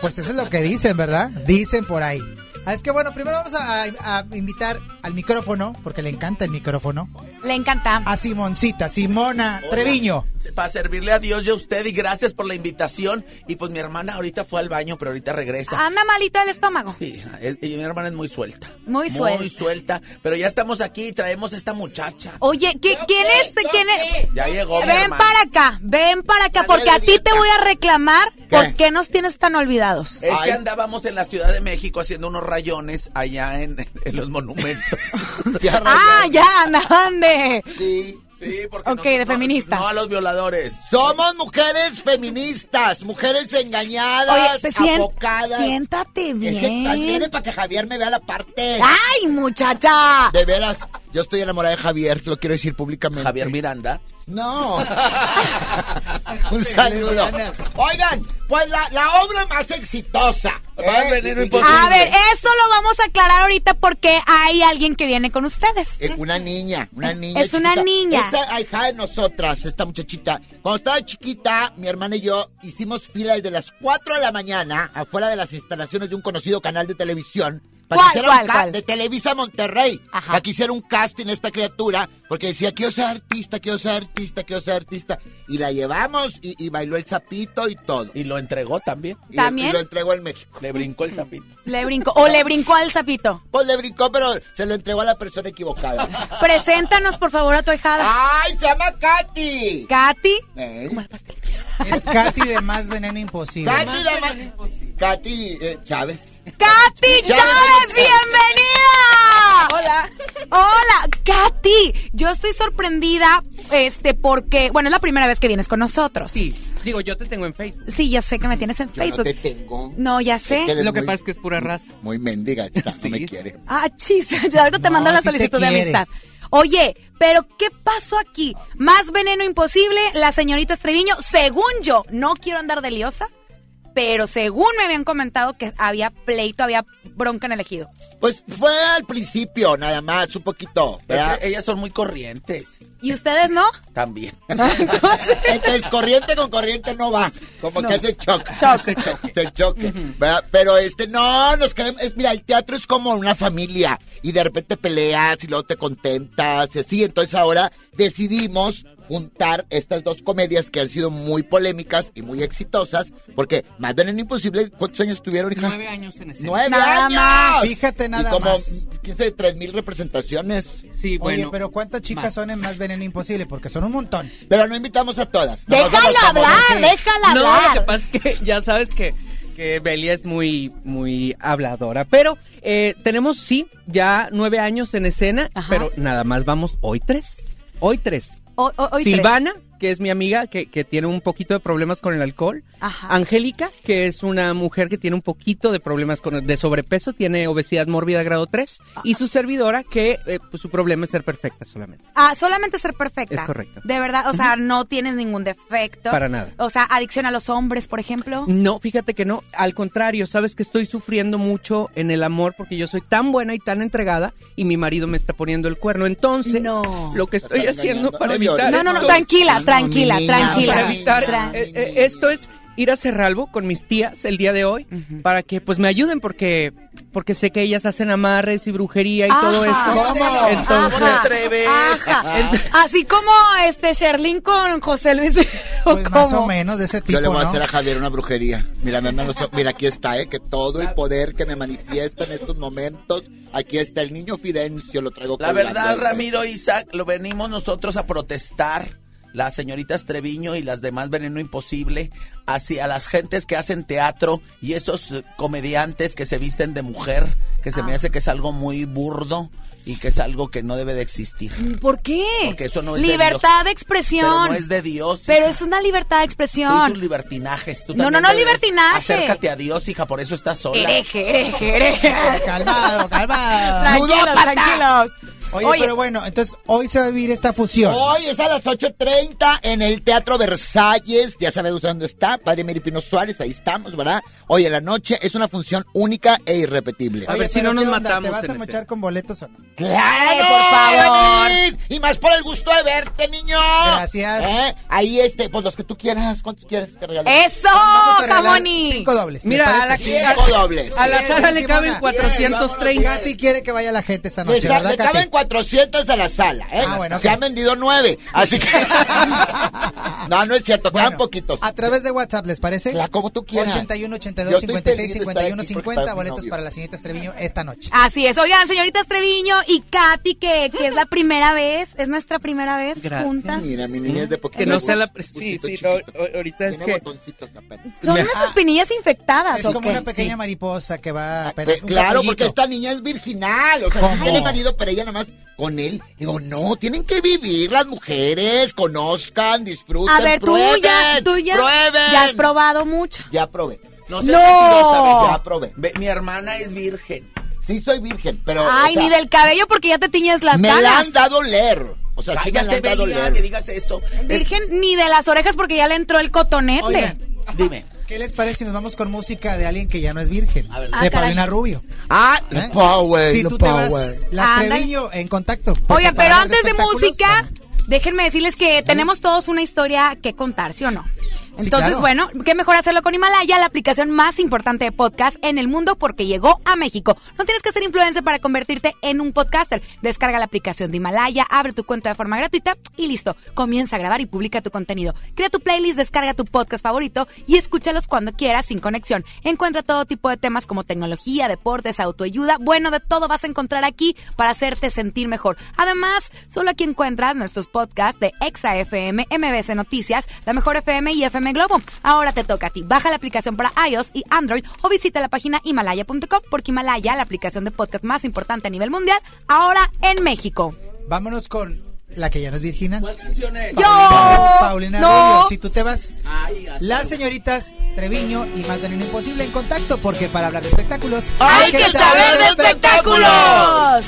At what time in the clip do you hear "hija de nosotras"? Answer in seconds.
68.60-69.64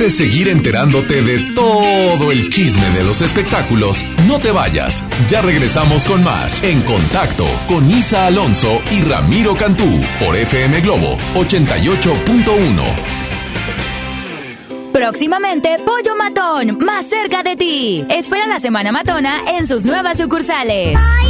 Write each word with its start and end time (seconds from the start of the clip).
Quieres 0.00 0.16
seguir 0.16 0.48
enterándote 0.48 1.20
de 1.20 1.52
todo 1.54 2.32
el 2.32 2.48
chisme 2.48 2.88
de 2.96 3.04
los 3.04 3.20
espectáculos, 3.20 4.02
no 4.26 4.38
te 4.38 4.50
vayas. 4.50 5.04
Ya 5.28 5.42
regresamos 5.42 6.06
con 6.06 6.24
más 6.24 6.62
En 6.62 6.80
Contacto 6.84 7.44
con 7.68 7.90
Isa 7.90 8.24
Alonso 8.24 8.80
y 8.92 9.02
Ramiro 9.02 9.54
Cantú 9.54 10.02
por 10.18 10.34
FM 10.36 10.80
Globo 10.80 11.18
88.1. 11.34 13.20
Próximamente, 14.90 15.76
Pollo 15.84 16.16
Matón, 16.16 16.78
más 16.78 17.04
cerca 17.04 17.42
de 17.42 17.56
ti. 17.56 18.06
Espera 18.08 18.46
la 18.46 18.58
Semana 18.58 18.92
Matona 18.92 19.42
en 19.58 19.68
sus 19.68 19.84
nuevas 19.84 20.16
sucursales. 20.16 20.98
Pollo 20.98 21.29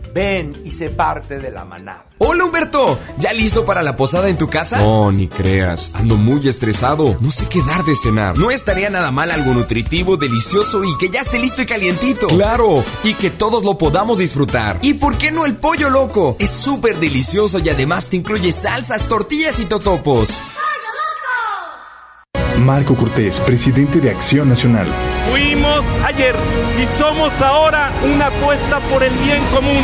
Ven 0.13 0.61
y 0.65 0.71
sé 0.71 0.89
parte 0.89 1.39
de 1.39 1.51
la 1.51 1.65
manada. 1.65 2.05
Hola 2.17 2.45
Humberto, 2.45 2.99
¿ya 3.17 3.33
listo 3.33 3.65
para 3.65 3.81
la 3.81 3.95
posada 3.95 4.29
en 4.29 4.37
tu 4.37 4.47
casa? 4.47 4.77
No, 4.77 5.11
ni 5.11 5.27
creas, 5.27 5.91
ando 5.93 6.17
muy 6.17 6.47
estresado, 6.47 7.17
no 7.19 7.31
sé 7.31 7.47
qué 7.47 7.59
dar 7.67 7.83
de 7.83 7.95
cenar. 7.95 8.37
No 8.37 8.51
estaría 8.51 8.89
nada 8.89 9.11
mal 9.11 9.31
algo 9.31 9.53
nutritivo, 9.53 10.17
delicioso 10.17 10.83
y 10.83 10.97
que 10.97 11.09
ya 11.09 11.21
esté 11.21 11.39
listo 11.39 11.61
y 11.61 11.65
calientito. 11.65 12.27
Claro, 12.27 12.83
y 13.03 13.13
que 13.15 13.29
todos 13.29 13.63
lo 13.63 13.77
podamos 13.77 14.19
disfrutar. 14.19 14.77
¿Y 14.81 14.95
por 14.95 15.17
qué 15.17 15.31
no 15.31 15.45
el 15.45 15.55
pollo 15.55 15.89
loco? 15.89 16.35
Es 16.39 16.51
súper 16.51 16.99
delicioso 16.99 17.59
y 17.59 17.69
además 17.69 18.07
te 18.07 18.17
incluye 18.17 18.51
salsas, 18.51 19.07
tortillas 19.07 19.59
y 19.59 19.65
totopos. 19.65 20.37
Marco 22.59 22.95
Cortés, 22.95 23.39
presidente 23.39 23.99
de 23.99 24.11
Acción 24.11 24.49
Nacional. 24.49 24.87
Ayer 26.05 26.35
y 26.81 26.99
somos 26.99 27.39
ahora 27.41 27.91
una 28.03 28.27
apuesta 28.27 28.79
por 28.91 29.03
el 29.03 29.13
bien 29.15 29.43
común. 29.53 29.83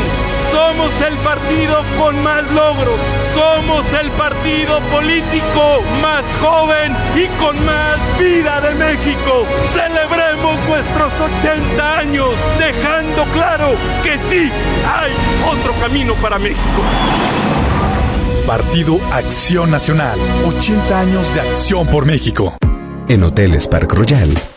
Somos 0.52 0.92
el 1.02 1.16
partido 1.18 1.84
con 1.98 2.22
más 2.24 2.44
logros. 2.52 3.00
Somos 3.34 3.94
el 3.94 4.10
partido 4.12 4.80
político 4.92 5.84
más 6.02 6.24
joven 6.42 6.96
y 7.16 7.28
con 7.40 7.64
más 7.66 7.98
vida 8.18 8.62
de 8.62 8.76
México. 8.76 9.46
Celebremos 9.74 10.60
nuestros 10.68 11.14
80 11.40 11.98
años, 11.98 12.30
dejando 12.58 13.24
claro 13.34 13.72
que 14.04 14.18
sí 14.30 14.52
hay 14.86 15.12
otro 15.46 15.74
camino 15.82 16.14
para 16.16 16.40
México. 16.40 16.82
Partido 18.46 19.00
Acción 19.12 19.70
Nacional. 19.70 20.18
80 20.46 21.00
años 21.00 21.34
de 21.36 21.42
acción 21.42 21.86
por 21.88 22.06
México. 22.06 22.56
En 23.10 23.24
Hoteles 23.24 23.68
Park 23.68 23.94
Royal 23.94 24.57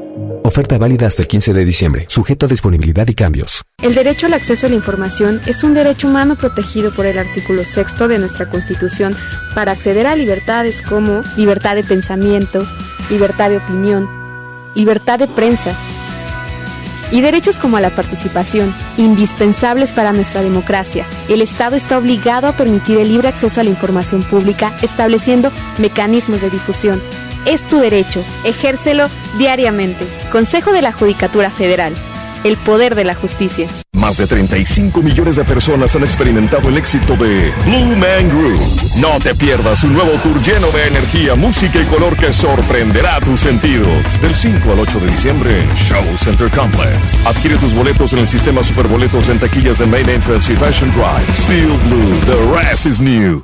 Oferta 0.43 0.77
válida 0.77 1.07
hasta 1.07 1.21
el 1.21 1.27
15 1.27 1.53
de 1.53 1.65
diciembre, 1.65 2.05
sujeto 2.09 2.47
a 2.47 2.49
disponibilidad 2.49 3.07
y 3.07 3.13
cambios. 3.13 3.61
El 3.81 3.93
derecho 3.93 4.25
al 4.25 4.33
acceso 4.33 4.65
a 4.65 4.69
la 4.69 4.75
información 4.75 5.39
es 5.45 5.63
un 5.63 5.73
derecho 5.73 6.07
humano 6.07 6.35
protegido 6.35 6.91
por 6.91 7.05
el 7.05 7.19
artículo 7.19 7.63
sexto 7.63 8.07
de 8.07 8.17
nuestra 8.17 8.49
Constitución 8.49 9.15
para 9.53 9.71
acceder 9.71 10.07
a 10.07 10.15
libertades 10.15 10.81
como 10.81 11.21
libertad 11.37 11.75
de 11.75 11.83
pensamiento, 11.83 12.65
libertad 13.09 13.49
de 13.51 13.57
opinión, 13.57 14.09
libertad 14.73 15.19
de 15.19 15.27
prensa 15.27 15.75
y 17.11 17.21
derechos 17.21 17.59
como 17.59 17.77
a 17.77 17.81
la 17.81 17.89
participación, 17.91 18.73
indispensables 18.97 19.91
para 19.91 20.13
nuestra 20.13 20.41
democracia. 20.41 21.05
El 21.29 21.41
Estado 21.41 21.75
está 21.75 21.97
obligado 21.97 22.47
a 22.47 22.57
permitir 22.57 22.97
el 22.99 23.09
libre 23.09 23.27
acceso 23.27 23.59
a 23.59 23.63
la 23.63 23.69
información 23.69 24.23
pública, 24.23 24.75
estableciendo 24.81 25.51
mecanismos 25.77 26.41
de 26.41 26.49
difusión. 26.49 27.01
Es 27.45 27.61
tu 27.67 27.79
derecho, 27.79 28.23
ejércelo 28.43 29.09
diariamente. 29.37 30.05
Consejo 30.31 30.71
de 30.71 30.81
la 30.81 30.91
Judicatura 30.91 31.49
Federal. 31.49 31.95
El 32.43 32.57
poder 32.57 32.95
de 32.95 33.03
la 33.03 33.15
justicia. 33.15 33.67
Más 33.93 34.17
de 34.17 34.25
35 34.25 35.01
millones 35.01 35.35
de 35.35 35.43
personas 35.43 35.95
han 35.95 36.03
experimentado 36.03 36.69
el 36.69 36.77
éxito 36.77 37.15
de 37.15 37.51
Blue 37.65 37.95
Man 37.97 38.29
Group. 38.29 38.59
No 38.97 39.19
te 39.19 39.35
pierdas 39.35 39.83
un 39.83 39.93
nuevo 39.93 40.11
tour 40.23 40.41
lleno 40.41 40.71
de 40.71 40.87
energía, 40.87 41.35
música 41.35 41.79
y 41.79 41.85
color 41.85 42.15
que 42.15 42.33
sorprenderá 42.33 43.19
tus 43.19 43.41
sentidos. 43.41 44.21
Del 44.21 44.35
5 44.35 44.71
al 44.71 44.79
8 44.79 44.99
de 44.99 45.07
diciembre 45.07 45.61
en 45.61 45.75
Show 45.75 46.03
Center 46.17 46.49
Complex. 46.49 47.25
Adquiere 47.25 47.57
tus 47.57 47.75
boletos 47.75 48.13
en 48.13 48.19
el 48.19 48.27
sistema 48.27 48.63
Superboletos 48.63 49.29
en 49.29 49.39
taquillas 49.39 49.77
de 49.77 49.85
Main 49.85 50.09
Entrance 50.09 50.51
y 50.51 50.55
Fashion 50.55 50.91
Drive. 50.93 51.33
Steel 51.33 51.77
Blue, 51.85 52.19
the 52.25 52.59
rest 52.59 52.87
is 52.87 52.99
new. 52.99 53.43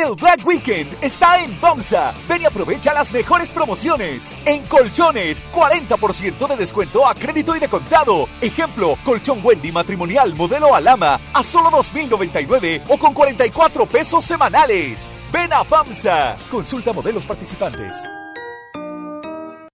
El 0.00 0.14
Black 0.14 0.46
Weekend 0.46 0.96
está 1.02 1.42
en 1.42 1.52
FAMSA. 1.56 2.14
Ven 2.28 2.42
y 2.42 2.44
aprovecha 2.44 2.94
las 2.94 3.12
mejores 3.12 3.50
promociones. 3.50 4.32
En 4.44 4.64
colchones, 4.66 5.44
40% 5.52 6.46
de 6.46 6.56
descuento 6.56 7.04
a 7.04 7.14
crédito 7.14 7.56
y 7.56 7.58
de 7.58 7.68
contado. 7.68 8.28
Ejemplo, 8.40 8.96
colchón 9.04 9.40
Wendy 9.42 9.72
matrimonial 9.72 10.36
modelo 10.36 10.72
Alama 10.72 11.18
a 11.32 11.42
solo 11.42 11.70
2.099 11.70 12.82
o 12.88 12.96
con 12.96 13.12
44 13.12 13.86
pesos 13.86 14.24
semanales. 14.24 15.12
Ven 15.32 15.52
a 15.52 15.64
FAMSA. 15.64 16.36
Consulta 16.48 16.92
modelos 16.92 17.26
participantes. 17.26 17.96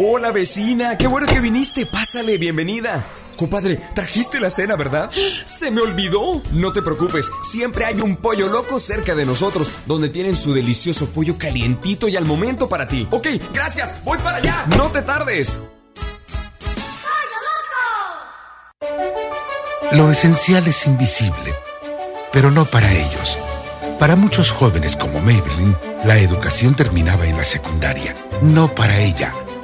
Hola 0.00 0.30
vecina, 0.30 0.96
qué 0.96 1.08
bueno 1.08 1.26
que 1.26 1.40
viniste. 1.40 1.84
Pásale, 1.84 2.38
bienvenida. 2.38 3.04
Compadre, 3.36 3.80
trajiste 3.96 4.38
la 4.38 4.48
cena, 4.48 4.76
¿verdad? 4.76 5.10
Se 5.44 5.72
me 5.72 5.80
olvidó. 5.80 6.40
No 6.52 6.72
te 6.72 6.82
preocupes, 6.82 7.32
siempre 7.42 7.84
hay 7.84 8.00
un 8.00 8.16
pollo 8.16 8.46
loco 8.46 8.78
cerca 8.78 9.16
de 9.16 9.26
nosotros, 9.26 9.68
donde 9.86 10.08
tienen 10.08 10.36
su 10.36 10.54
delicioso 10.54 11.08
pollo 11.08 11.36
calientito 11.36 12.06
y 12.06 12.16
al 12.16 12.26
momento 12.26 12.68
para 12.68 12.86
ti. 12.86 13.08
Ok, 13.10 13.26
gracias, 13.52 13.96
voy 14.04 14.18
para 14.18 14.36
allá. 14.36 14.66
No 14.68 14.88
te 14.88 15.02
tardes. 15.02 15.58
Lo 19.90 20.12
esencial 20.12 20.64
es 20.68 20.86
invisible, 20.86 21.54
pero 22.32 22.52
no 22.52 22.66
para 22.66 22.92
ellos. 22.92 23.36
Para 23.98 24.14
muchos 24.14 24.52
jóvenes 24.52 24.94
como 24.94 25.20
Maybelline, 25.20 25.76
la 26.04 26.18
educación 26.18 26.76
terminaba 26.76 27.26
en 27.26 27.36
la 27.36 27.44
secundaria. 27.44 28.14
No 28.42 28.72
para 28.72 29.00
ella. 29.00 29.34